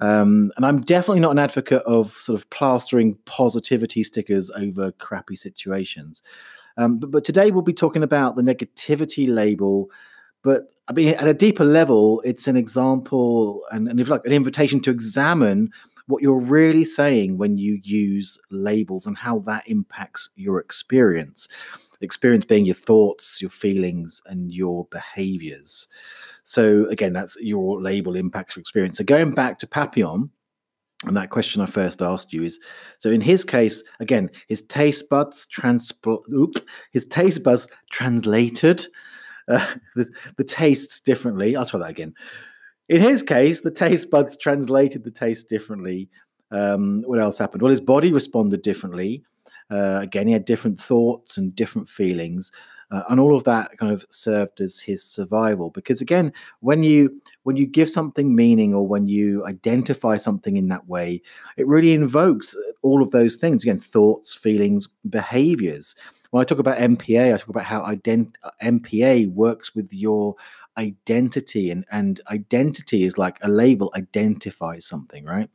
Um, 0.00 0.52
and 0.56 0.66
I'm 0.66 0.80
definitely 0.80 1.20
not 1.20 1.32
an 1.32 1.38
advocate 1.38 1.82
of 1.82 2.10
sort 2.10 2.40
of 2.40 2.48
plastering 2.50 3.16
positivity 3.26 4.02
stickers 4.02 4.50
over 4.50 4.92
crappy 4.92 5.36
situations. 5.36 6.22
Um, 6.76 6.98
but, 6.98 7.12
but, 7.12 7.24
today 7.24 7.52
we'll 7.52 7.62
be 7.62 7.72
talking 7.72 8.02
about 8.02 8.34
the 8.34 8.42
negativity 8.42 9.32
label. 9.32 9.90
But 10.42 10.74
I 10.88 10.92
mean, 10.92 11.14
at 11.14 11.28
a 11.28 11.34
deeper 11.34 11.64
level, 11.64 12.20
it's 12.24 12.48
an 12.48 12.56
example 12.56 13.64
and, 13.70 13.88
and 13.88 14.00
if 14.00 14.08
like 14.08 14.22
an 14.24 14.32
invitation 14.32 14.80
to 14.80 14.90
examine 14.90 15.70
what 16.06 16.22
you're 16.22 16.38
really 16.38 16.84
saying 16.84 17.38
when 17.38 17.56
you 17.56 17.78
use 17.82 18.38
labels 18.50 19.06
and 19.06 19.16
how 19.16 19.38
that 19.40 19.66
impacts 19.66 20.30
your 20.36 20.60
experience. 20.60 21.48
Experience 22.00 22.44
being 22.44 22.66
your 22.66 22.74
thoughts, 22.74 23.40
your 23.40 23.50
feelings, 23.50 24.20
and 24.26 24.52
your 24.52 24.86
behaviors. 24.90 25.88
So, 26.42 26.86
again, 26.88 27.14
that's 27.14 27.36
your 27.40 27.80
label 27.80 28.16
impacts 28.16 28.56
your 28.56 28.60
experience. 28.60 28.98
So, 28.98 29.04
going 29.04 29.34
back 29.34 29.58
to 29.60 29.66
Papillon, 29.66 30.30
and 31.06 31.16
that 31.16 31.30
question 31.30 31.62
I 31.62 31.66
first 31.66 32.02
asked 32.02 32.32
you 32.32 32.42
is 32.42 32.58
so 32.98 33.10
in 33.10 33.20
his 33.20 33.44
case, 33.44 33.82
again, 34.00 34.30
his 34.48 34.62
taste 34.62 35.08
buds 35.08 35.46
transpl 35.46 36.20
oops, 36.32 36.60
his 36.92 37.06
taste 37.06 37.42
buds 37.42 37.68
translated 37.90 38.86
uh, 39.48 39.74
the, 39.94 40.08
the 40.36 40.44
tastes 40.44 41.00
differently. 41.00 41.56
I'll 41.56 41.66
try 41.66 41.80
that 41.80 41.90
again. 41.90 42.14
In 42.88 43.00
his 43.00 43.22
case, 43.22 43.60
the 43.60 43.70
taste 43.70 44.10
buds 44.10 44.36
translated 44.36 45.04
the 45.04 45.10
taste 45.10 45.48
differently, 45.48 46.08
Um, 46.50 47.02
what 47.06 47.18
else 47.18 47.38
happened? 47.38 47.62
Well, 47.62 47.70
his 47.70 47.80
body 47.80 48.12
responded 48.12 48.62
differently. 48.62 49.24
Uh, 49.70 49.98
again, 50.02 50.26
he 50.28 50.32
had 50.32 50.44
different 50.44 50.78
thoughts 50.78 51.36
and 51.36 51.56
different 51.56 51.88
feelings. 51.88 52.52
Uh, 52.90 53.02
and 53.08 53.18
all 53.18 53.34
of 53.34 53.42
that 53.44 53.76
kind 53.78 53.90
of 53.92 54.04
served 54.10 54.60
as 54.60 54.78
his 54.78 55.02
survival 55.02 55.70
because 55.70 56.02
again 56.02 56.30
when 56.60 56.82
you 56.82 57.20
when 57.44 57.56
you 57.56 57.66
give 57.66 57.88
something 57.88 58.36
meaning 58.36 58.74
or 58.74 58.86
when 58.86 59.08
you 59.08 59.44
identify 59.46 60.16
something 60.18 60.56
in 60.58 60.68
that 60.68 60.86
way 60.86 61.20
it 61.56 61.66
really 61.66 61.92
invokes 61.94 62.54
all 62.82 63.02
of 63.02 63.10
those 63.10 63.36
things 63.36 63.62
again 63.64 63.78
thoughts 63.78 64.34
feelings 64.34 64.86
behaviors 65.08 65.96
when 66.30 66.42
i 66.42 66.44
talk 66.44 66.58
about 66.58 66.76
npa 66.78 67.32
i 67.34 67.36
talk 67.38 67.48
about 67.48 67.64
how 67.64 67.80
ident- 67.82 68.34
npa 68.62 69.32
works 69.32 69.74
with 69.74 69.92
your 69.94 70.36
identity 70.76 71.70
and 71.70 71.84
and 71.90 72.20
identity 72.30 73.04
is 73.04 73.18
like 73.18 73.38
a 73.42 73.48
label 73.48 73.92
identifies 73.94 74.84
something 74.86 75.24
right 75.24 75.50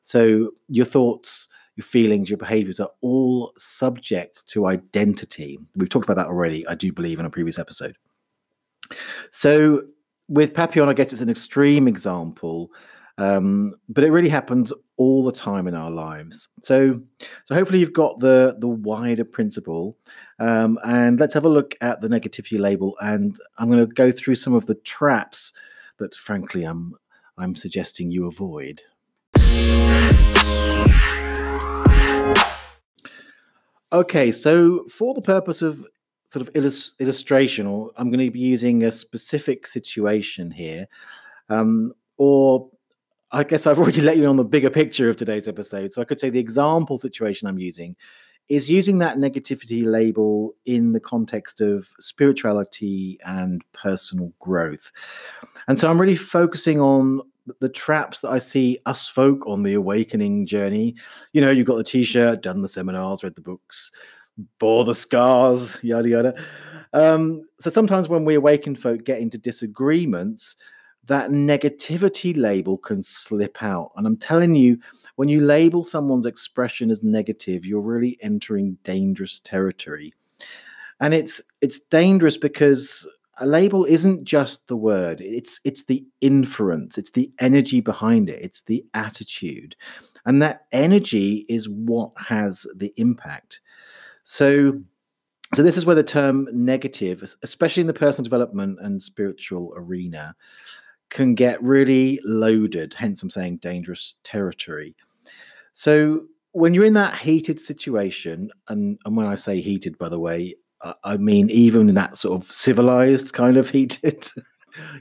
so 0.00 0.50
your 0.68 0.86
thoughts 0.86 1.48
your 1.76 1.84
feelings, 1.84 2.28
your 2.28 2.36
behaviors 2.36 2.80
are 2.80 2.90
all 3.00 3.52
subject 3.56 4.46
to 4.48 4.66
identity. 4.66 5.58
We've 5.74 5.88
talked 5.88 6.04
about 6.04 6.16
that 6.16 6.26
already, 6.26 6.66
I 6.66 6.74
do 6.74 6.92
believe, 6.92 7.18
in 7.18 7.26
a 7.26 7.30
previous 7.30 7.58
episode. 7.58 7.96
So 9.30 9.82
with 10.28 10.54
Papillon, 10.54 10.88
I 10.88 10.92
guess 10.92 11.12
it's 11.12 11.22
an 11.22 11.30
extreme 11.30 11.88
example, 11.88 12.70
um, 13.18 13.74
but 13.88 14.04
it 14.04 14.10
really 14.10 14.28
happens 14.28 14.72
all 14.96 15.24
the 15.24 15.32
time 15.32 15.66
in 15.66 15.74
our 15.74 15.90
lives. 15.90 16.48
So, 16.60 17.00
so 17.44 17.54
hopefully 17.54 17.80
you've 17.80 17.92
got 17.92 18.20
the 18.20 18.56
the 18.58 18.68
wider 18.68 19.24
principle, 19.24 19.96
um, 20.38 20.78
and 20.84 21.18
let's 21.20 21.34
have 21.34 21.44
a 21.44 21.48
look 21.48 21.74
at 21.80 22.00
the 22.00 22.08
negativity 22.08 22.58
label. 22.58 22.96
And 23.00 23.36
I'm 23.58 23.70
going 23.70 23.86
to 23.86 23.92
go 23.92 24.10
through 24.10 24.36
some 24.36 24.54
of 24.54 24.66
the 24.66 24.76
traps 24.76 25.52
that, 25.98 26.14
frankly, 26.14 26.64
I'm 26.64 26.94
I'm 27.38 27.54
suggesting 27.54 28.10
you 28.10 28.26
avoid. 28.26 28.82
Okay, 33.92 34.32
so 34.32 34.86
for 34.88 35.12
the 35.12 35.20
purpose 35.20 35.60
of 35.60 35.84
sort 36.28 36.48
of 36.48 36.50
illus- 36.54 36.94
illustration, 36.98 37.66
or 37.66 37.90
I'm 37.96 38.10
going 38.10 38.24
to 38.24 38.30
be 38.30 38.38
using 38.40 38.84
a 38.84 38.90
specific 38.90 39.66
situation 39.66 40.50
here, 40.50 40.86
um, 41.50 41.92
or 42.16 42.70
I 43.32 43.44
guess 43.44 43.66
I've 43.66 43.78
already 43.78 44.00
let 44.02 44.16
you 44.16 44.26
on 44.26 44.36
the 44.36 44.44
bigger 44.44 44.70
picture 44.70 45.08
of 45.08 45.16
today's 45.16 45.48
episode. 45.48 45.92
So 45.92 46.02
I 46.02 46.04
could 46.04 46.20
say 46.20 46.30
the 46.30 46.38
example 46.38 46.98
situation 46.98 47.48
I'm 47.48 47.58
using 47.58 47.96
is 48.48 48.70
using 48.70 48.98
that 48.98 49.16
negativity 49.16 49.84
label 49.84 50.54
in 50.66 50.92
the 50.92 51.00
context 51.00 51.60
of 51.60 51.88
spirituality 52.00 53.18
and 53.24 53.62
personal 53.72 54.32
growth. 54.40 54.92
And 55.68 55.80
so 55.80 55.88
I'm 55.88 56.00
really 56.00 56.16
focusing 56.16 56.80
on 56.80 57.22
the 57.60 57.68
traps 57.68 58.20
that 58.20 58.30
I 58.30 58.38
see 58.38 58.78
us 58.86 59.08
folk 59.08 59.46
on 59.46 59.62
the 59.62 59.74
awakening 59.74 60.46
journey. 60.46 60.94
You 61.32 61.40
know, 61.40 61.50
you've 61.50 61.66
got 61.66 61.76
the 61.76 61.84
t-shirt, 61.84 62.42
done 62.42 62.62
the 62.62 62.68
seminars, 62.68 63.24
read 63.24 63.34
the 63.34 63.40
books, 63.40 63.90
bore 64.58 64.84
the 64.84 64.94
scars, 64.94 65.78
yada 65.82 66.08
yada. 66.08 66.44
Um, 66.92 67.42
so 67.58 67.70
sometimes 67.70 68.08
when 68.08 68.24
we 68.24 68.34
awakened 68.34 68.78
folk 68.78 69.04
get 69.04 69.20
into 69.20 69.38
disagreements, 69.38 70.56
that 71.06 71.30
negativity 71.30 72.36
label 72.36 72.78
can 72.78 73.02
slip 73.02 73.62
out. 73.62 73.92
And 73.96 74.06
I'm 74.06 74.16
telling 74.16 74.54
you, 74.54 74.78
when 75.16 75.28
you 75.28 75.40
label 75.40 75.82
someone's 75.82 76.26
expression 76.26 76.90
as 76.90 77.02
negative, 77.02 77.64
you're 77.64 77.80
really 77.80 78.18
entering 78.22 78.78
dangerous 78.84 79.40
territory. 79.40 80.14
And 81.00 81.12
it's 81.12 81.42
it's 81.60 81.80
dangerous 81.80 82.36
because 82.36 83.06
a 83.38 83.46
label 83.46 83.84
isn't 83.84 84.24
just 84.24 84.68
the 84.68 84.76
word 84.76 85.20
it's 85.20 85.60
it's 85.64 85.84
the 85.84 86.04
inference 86.20 86.98
it's 86.98 87.10
the 87.10 87.30
energy 87.38 87.80
behind 87.80 88.28
it 88.28 88.40
it's 88.42 88.62
the 88.62 88.84
attitude 88.94 89.74
and 90.26 90.40
that 90.40 90.66
energy 90.72 91.46
is 91.48 91.68
what 91.68 92.12
has 92.16 92.66
the 92.76 92.92
impact 92.96 93.60
so 94.24 94.78
so 95.54 95.62
this 95.62 95.76
is 95.76 95.84
where 95.84 95.96
the 95.96 96.02
term 96.02 96.46
negative 96.52 97.22
especially 97.42 97.80
in 97.80 97.86
the 97.86 97.94
personal 97.94 98.24
development 98.24 98.78
and 98.80 99.02
spiritual 99.02 99.72
arena 99.76 100.34
can 101.12 101.34
get 101.34 101.62
really 101.62 102.18
loaded 102.24 102.94
hence 102.94 103.22
i'm 103.22 103.30
saying 103.30 103.56
dangerous 103.58 104.16
territory 104.24 104.96
so 105.72 106.22
when 106.52 106.74
you're 106.74 106.84
in 106.84 106.94
that 106.94 107.18
heated 107.18 107.60
situation 107.60 108.50
and, 108.68 108.98
and 109.04 109.16
when 109.16 109.26
i 109.26 109.36
say 109.36 109.60
heated 109.60 109.96
by 109.98 110.08
the 110.08 110.18
way 110.18 110.54
I 111.04 111.16
mean, 111.16 111.48
even 111.50 111.88
in 111.88 111.94
that 111.94 112.16
sort 112.16 112.40
of 112.40 112.50
civilized 112.50 113.32
kind 113.32 113.56
of 113.56 113.70
heated, 113.70 114.28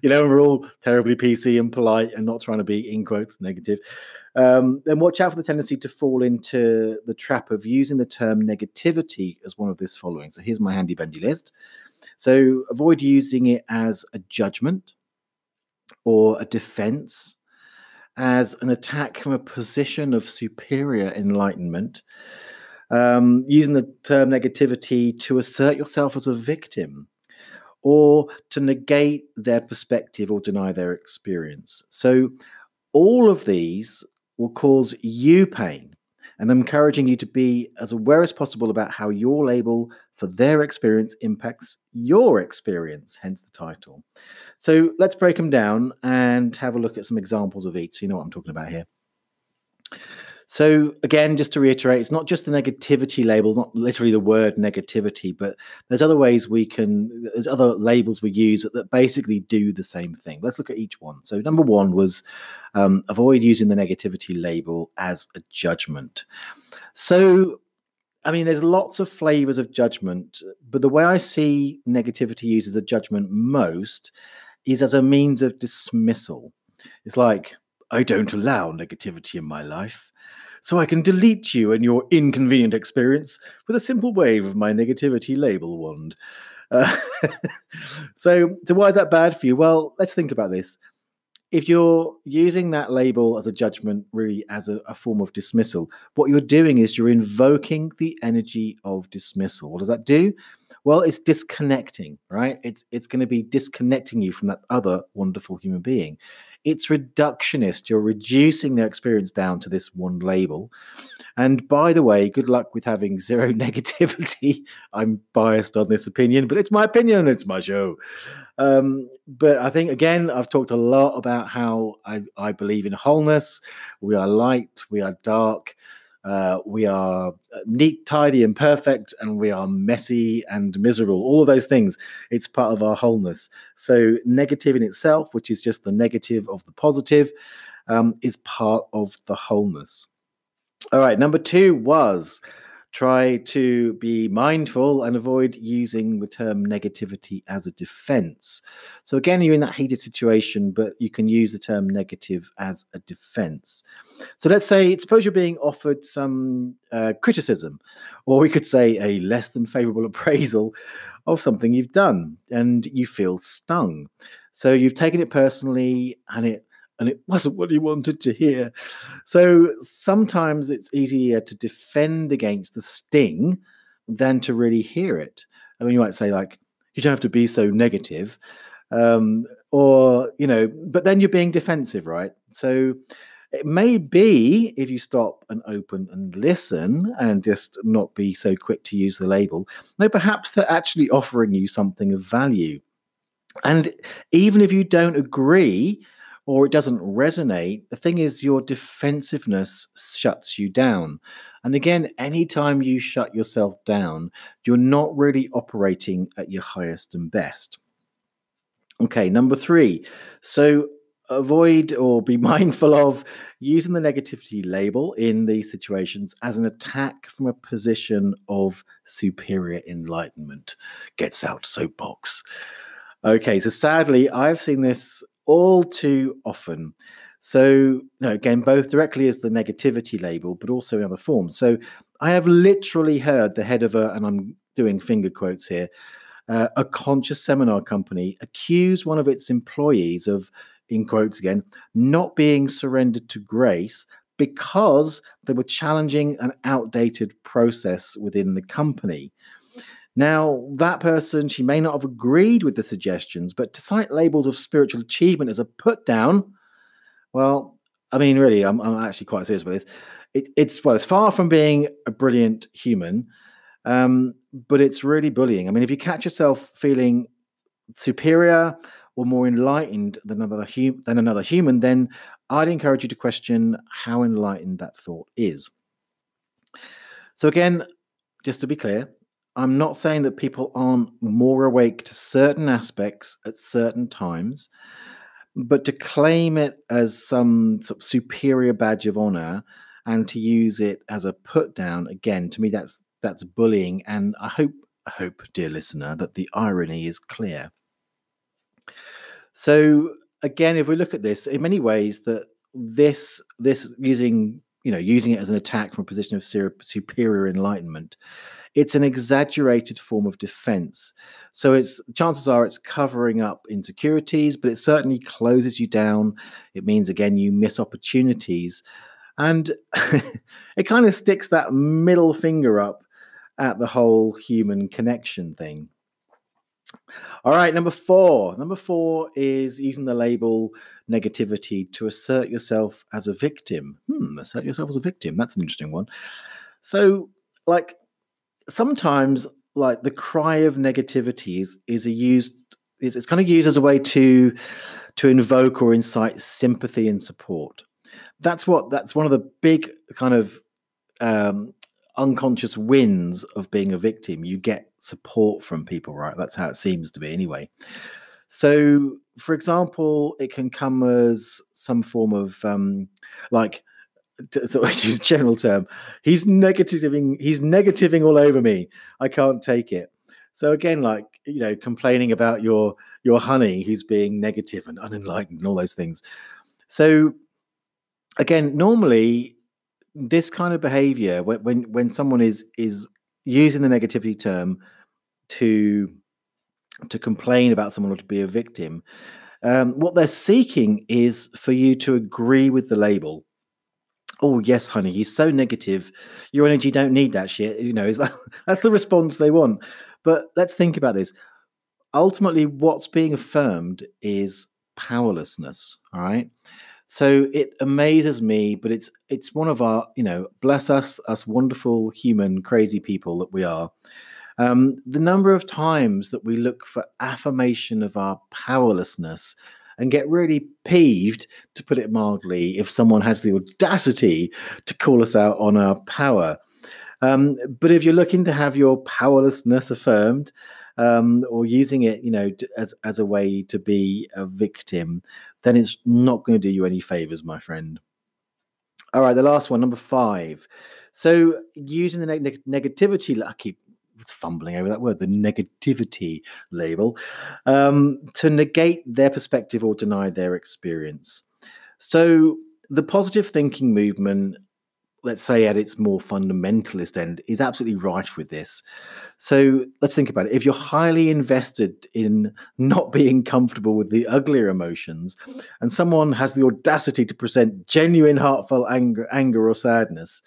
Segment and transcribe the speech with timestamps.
[0.02, 3.40] you know, we're all terribly PC and polite and not trying to be, in quotes,
[3.42, 3.80] negative.
[4.36, 8.06] Um, then watch out for the tendency to fall into the trap of using the
[8.06, 10.32] term negativity as one of this following.
[10.32, 11.54] So here's my handy bendy list.
[12.18, 14.94] So avoid using it as a judgment
[16.06, 17.36] or a defense,
[18.18, 22.02] as an attack from a position of superior enlightenment
[22.92, 27.08] um, using the term negativity to assert yourself as a victim
[27.82, 31.84] or to negate their perspective or deny their experience.
[31.90, 32.30] So,
[32.94, 34.04] all of these
[34.38, 35.96] will cause you pain.
[36.38, 39.90] And I'm encouraging you to be as aware as possible about how your label
[40.22, 44.04] for their experience impacts your experience, hence the title.
[44.60, 48.00] So let's break them down and have a look at some examples of each so
[48.04, 48.86] you know what I'm talking about here.
[50.46, 54.58] So again, just to reiterate, it's not just the negativity label, not literally the word
[54.58, 55.56] negativity, but
[55.88, 60.14] there's other ways we can, there's other labels we use that, basically do the same
[60.14, 60.38] thing.
[60.44, 61.24] Let's look at each one.
[61.24, 62.22] So number one was
[62.76, 66.26] um, avoid using the negativity label as a judgment.
[66.94, 67.61] So
[68.24, 72.68] I mean, there's lots of flavors of judgment, but the way I see negativity used
[72.68, 74.12] as a judgment most
[74.66, 76.54] is as a means of dismissal.
[77.06, 77.56] It's like,
[77.90, 80.12] I don't allow negativity in my life
[80.62, 84.72] so I can delete you and your inconvenient experience with a simple wave of my
[84.72, 86.16] negativity label wand.
[86.70, 86.96] Uh,
[88.16, 89.56] so, so why is that bad for you?
[89.56, 90.78] Well, let's think about this.
[91.52, 95.90] If you're using that label as a judgment, really as a, a form of dismissal,
[96.16, 99.70] what you're doing is you're invoking the energy of dismissal.
[99.70, 100.34] What does that do?
[100.86, 102.60] Well, it's disconnecting, right?
[102.64, 106.18] It's it's going to be disconnecting you from that other wonderful human being
[106.64, 107.90] it's reductionist.
[107.90, 110.72] You're reducing their experience down to this one label.
[111.38, 114.64] And by the way, good luck with having zero negativity.
[114.94, 117.28] I'm biased on this opinion, but it's my opinion.
[117.28, 117.98] It's my show.
[118.58, 122.94] Um, but I think, again, I've talked a lot about how I, I believe in
[122.94, 123.62] wholeness.
[124.02, 125.76] We are light, we are dark.
[126.24, 131.22] Uh, we are uh, neat, tidy, and perfect, and we are messy and miserable.
[131.24, 131.98] All of those things,
[132.30, 133.50] it's part of our wholeness.
[133.76, 137.32] So, negative in itself, which is just the negative of the positive,
[137.88, 140.08] um, is part of the wholeness.
[140.92, 142.42] All right, number two was
[142.92, 148.62] try to be mindful and avoid using the term negativity as a defense.
[149.04, 152.86] So, again, you're in that heated situation, but you can use the term negative as
[152.94, 153.84] a defense.
[154.38, 157.80] So, let's say, suppose you're being offered some uh, criticism,
[158.26, 160.74] or we could say a less than favorable appraisal
[161.28, 164.08] of something you've done, and you feel stung.
[164.52, 166.66] So, you've taken it personally, and it
[167.02, 168.72] and it wasn't what he wanted to hear.
[169.26, 173.58] So sometimes it's easier to defend against the sting
[174.08, 175.44] than to really hear it.
[175.80, 176.60] I mean, you might say, like,
[176.94, 178.38] you don't have to be so negative.
[178.92, 182.34] Um, or, you know, but then you're being defensive, right?
[182.50, 182.94] So
[183.52, 188.56] it may be if you stop and open and listen and just not be so
[188.56, 189.68] quick to use the label,
[189.98, 192.80] no, perhaps they're actually offering you something of value.
[193.64, 193.92] And
[194.32, 196.06] even if you don't agree
[196.46, 201.20] or it doesn't resonate, the thing is your defensiveness shuts you down.
[201.64, 204.32] And again, anytime you shut yourself down,
[204.66, 207.78] you're not really operating at your highest and best.
[209.00, 210.06] Okay, number three.
[210.42, 210.88] So
[211.30, 213.24] avoid or be mindful of
[213.60, 219.82] using the negativity label in these situations as an attack from a position of superior
[219.88, 220.76] enlightenment.
[221.18, 222.44] Gets out soapbox.
[223.24, 226.94] Okay, so sadly, I've seen this all too often.
[227.40, 231.58] So, again, both directly as the negativity label, but also in other forms.
[231.58, 231.78] So,
[232.20, 235.90] I have literally heard the head of a, and I'm doing finger quotes here,
[236.48, 240.52] uh, a conscious seminar company accuse one of its employees of,
[240.90, 241.64] in quotes again,
[241.96, 244.06] not being surrendered to grace
[244.38, 249.32] because they were challenging an outdated process within the company.
[250.16, 254.46] Now, that person, she may not have agreed with the suggestions, but to cite labels
[254.46, 256.54] of spiritual achievement as a put down,
[257.34, 257.80] well,
[258.12, 259.86] I mean, really, I'm, I'm actually quite serious about this.
[260.34, 263.28] It, it's well, it's far from being a brilliant human,
[263.86, 264.34] um,
[264.68, 265.68] but it's really bullying.
[265.68, 267.28] I mean, if you catch yourself feeling
[267.96, 268.76] superior
[269.16, 272.10] or more enlightened than another hum- than another human, then
[272.50, 275.70] I'd encourage you to question how enlightened that thought is.
[277.36, 277.86] So again,
[278.44, 279.10] just to be clear,
[279.56, 284.70] I'm not saying that people aren't more awake to certain aspects at certain times,
[285.56, 289.64] but to claim it as some sort of superior badge of honor
[290.06, 294.36] and to use it as a put down again to me that's that's bullying and
[294.42, 294.72] I hope
[295.06, 297.72] I hope dear listener that the irony is clear.
[299.54, 304.92] So again if we look at this in many ways that this this using you
[304.92, 308.18] know using it as an attack from a position of superior enlightenment
[308.74, 311.14] it's an exaggerated form of defense.
[311.52, 316.36] So it's chances are it's covering up insecurities, but it certainly closes you down.
[316.74, 318.84] It means again you miss opportunities.
[319.38, 319.72] And
[320.78, 323.04] it kind of sticks that middle finger up
[323.58, 325.90] at the whole human connection thing.
[327.44, 328.58] All right, number four.
[328.58, 330.72] Number four is using the label
[331.10, 333.98] negativity to assert yourself as a victim.
[334.08, 335.38] Hmm, assert yourself as a victim.
[335.38, 336.08] That's an interesting one.
[336.82, 337.30] So,
[337.68, 337.96] like,
[338.72, 342.54] sometimes like the cry of negativity is, a used
[343.00, 344.56] is it's kind of used as a way to
[345.18, 347.84] to invoke or incite sympathy and support.
[348.40, 350.60] That's what that's one of the big kind of
[351.20, 351.74] um,
[352.18, 354.46] unconscious wins of being a victim.
[354.46, 356.36] You get support from people, right?
[356.38, 357.70] That's how it seems to be anyway.
[358.48, 363.08] So, for example, it can come as some form of um,
[363.50, 363.84] like
[364.66, 365.88] so I use general term.
[366.24, 367.40] He's negativing.
[367.40, 368.90] He's negativing all over me.
[369.20, 370.12] I can't take it.
[370.54, 375.60] So again, like you know, complaining about your your honey who's being negative and unenlightened
[375.60, 376.22] and all those things.
[376.88, 377.34] So
[378.38, 379.56] again, normally
[380.14, 383.08] this kind of behavior when when, when someone is is
[383.46, 384.78] using the negativity term
[385.50, 386.14] to
[387.10, 389.04] to complain about someone or to be a victim,
[389.64, 393.46] um, what they're seeking is for you to agree with the label
[394.42, 396.12] oh yes honey he's so negative.
[396.52, 397.80] Your energy don't need that shit.
[397.80, 398.34] You know is that
[398.68, 399.84] that's the response they want.
[400.24, 401.34] But let's think about this.
[402.14, 406.50] Ultimately what's being affirmed is powerlessness all right?
[407.08, 411.46] So it amazes me but it's it's one of our you know bless us us
[411.48, 413.92] wonderful human crazy people that we are.
[414.58, 419.56] Um, the number of times that we look for affirmation of our powerlessness
[420.02, 424.52] and get really peeved, to put it mildly, if someone has the audacity
[424.86, 426.58] to call us out on our power.
[427.22, 430.52] Um, but if you're looking to have your powerlessness affirmed,
[430.98, 435.22] um, or using it, you know, as as a way to be a victim,
[435.62, 438.00] then it's not going to do you any favors, my friend.
[439.14, 440.68] All right, the last one, number five.
[441.12, 443.78] So using the neg- negativity, I keep
[444.30, 447.18] fumbling over that word, the negativity label,
[447.66, 451.44] um, to negate their perspective or deny their experience.
[452.00, 452.58] So
[452.90, 454.58] the positive thinking movement
[455.24, 458.82] let's say at its more fundamentalist end is absolutely right with this
[459.38, 464.26] so let's think about it if you're highly invested in not being comfortable with the
[464.28, 465.38] uglier emotions
[465.80, 470.42] and someone has the audacity to present genuine heartfelt anger anger or sadness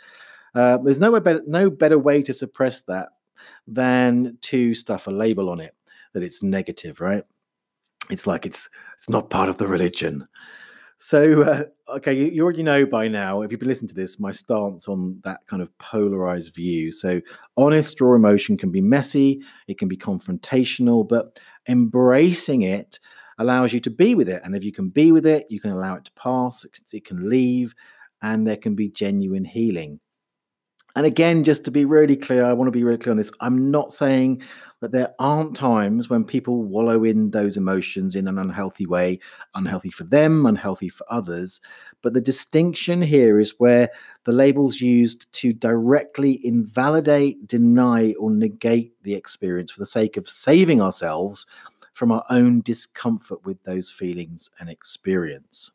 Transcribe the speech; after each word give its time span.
uh, 0.55 0.79
there's 0.79 1.01
no 1.01 1.19
better, 1.19 1.43
no 1.47 1.69
better 1.69 1.99
way 1.99 2.23
to 2.23 2.33
suppress 2.33 2.83
that 2.83 3.09
than 3.67 4.37
to 4.43 4.75
stuff 4.75 5.07
a 5.07 5.11
label 5.11 5.49
on 5.51 5.61
it 5.61 5.75
that 6.13 6.23
it's 6.23 6.43
negative 6.43 7.01
right 7.01 7.25
it's 8.11 8.27
like 8.27 8.47
it's 8.47 8.69
it's 8.95 9.09
not 9.09 9.31
part 9.31 9.49
of 9.49 9.59
the 9.59 9.67
religion 9.67 10.27
so, 10.99 11.43
uh, 11.43 11.65
okay, 11.97 12.15
you, 12.15 12.27
you, 12.27 12.43
already 12.43 12.63
know 12.63 12.87
by 12.87 13.09
now, 13.09 13.43
if 13.43 13.51
you've 13.51 13.61
been 13.61 13.69
listening 13.69 13.89
to 13.89 13.95
this, 13.95 14.19
my 14.21 14.33
stance 14.33 14.89
on 14.89 15.21
that 15.25 15.41
kind 15.47 15.61
of 15.61 15.77
polarized 15.77 16.55
view. 16.55 16.93
So, 16.93 17.21
honest 17.59 18.01
raw 18.01 18.15
emotion 18.15 18.57
can 18.57 18.71
be 18.71 18.81
messy, 18.81 19.43
it 19.67 19.77
can 19.77 19.89
be 19.89 19.97
confrontational, 19.97 21.07
but 21.07 21.39
embracing 21.69 22.63
it 22.63 22.99
allows 23.39 23.73
you 23.73 23.81
to 23.81 23.91
be 23.91 24.15
with 24.15 24.29
it. 24.29 24.41
And 24.45 24.55
if 24.57 24.65
you 24.65 24.73
can 24.73 24.89
be 24.89 25.13
with 25.13 25.27
it, 25.27 25.47
you 25.51 25.61
can 25.61 25.73
allow 25.73 25.97
it 25.97 26.05
to 26.07 26.13
pass, 26.13 26.65
it 26.65 26.73
can, 26.73 26.85
it 26.93 27.05
can 27.05 27.29
leave, 27.29 27.75
and 28.23 28.47
there 28.47 28.57
can 28.57 28.75
be 28.75 28.89
genuine 28.89 29.45
healing. 29.45 30.01
And 30.97 31.07
again, 31.07 31.43
just 31.43 31.65
to 31.65 31.71
be 31.71 31.85
really 31.85 32.17
clear, 32.17 32.45
I 32.45 32.53
want 32.53 32.69
to 32.69 32.73
be 32.73 32.85
really 32.85 32.99
clear 32.99 33.11
on 33.11 33.17
this. 33.17 33.33
I'm 33.41 33.71
not 33.71 33.93
saying 33.93 34.43
that 34.81 34.93
there 34.93 35.15
aren't 35.19 35.57
times 35.57 36.09
when 36.09 36.25
people 36.25 36.63
wallow 36.63 37.03
in 37.03 37.31
those 37.31 37.57
emotions 37.57 38.15
in 38.15 38.29
an 38.29 38.39
unhealthy 38.39 38.87
way, 38.87 39.19
unhealthy 39.55 39.91
for 39.91 40.05
them, 40.05 40.47
unhealthy 40.47 40.89
for 40.89 41.05
others. 41.11 41.61
But 42.03 42.13
the 42.13 42.21
distinction 42.21 43.03
here 43.03 43.41
is 43.41 43.55
where 43.59 43.89
the 44.25 44.33
label's 44.33 44.81
used 44.81 45.33
to 45.35 45.53
directly 45.53 46.39
invalidate, 46.47 47.47
deny, 47.47 48.13
or 48.21 48.31
negate 48.31 48.93
the 49.03 49.15
experience 49.15 49.73
for 49.73 49.81
the 49.81 49.87
sake 49.87 50.17
of 50.17 50.29
saving 50.29 50.81
ourselves 50.81 51.47
from 51.95 52.13
our 52.13 52.25
own 52.31 52.61
discomfort 52.61 53.45
with 53.45 53.63
those 53.63 53.91
feelings 53.91 54.51
and 54.61 54.69
experience. 54.69 55.73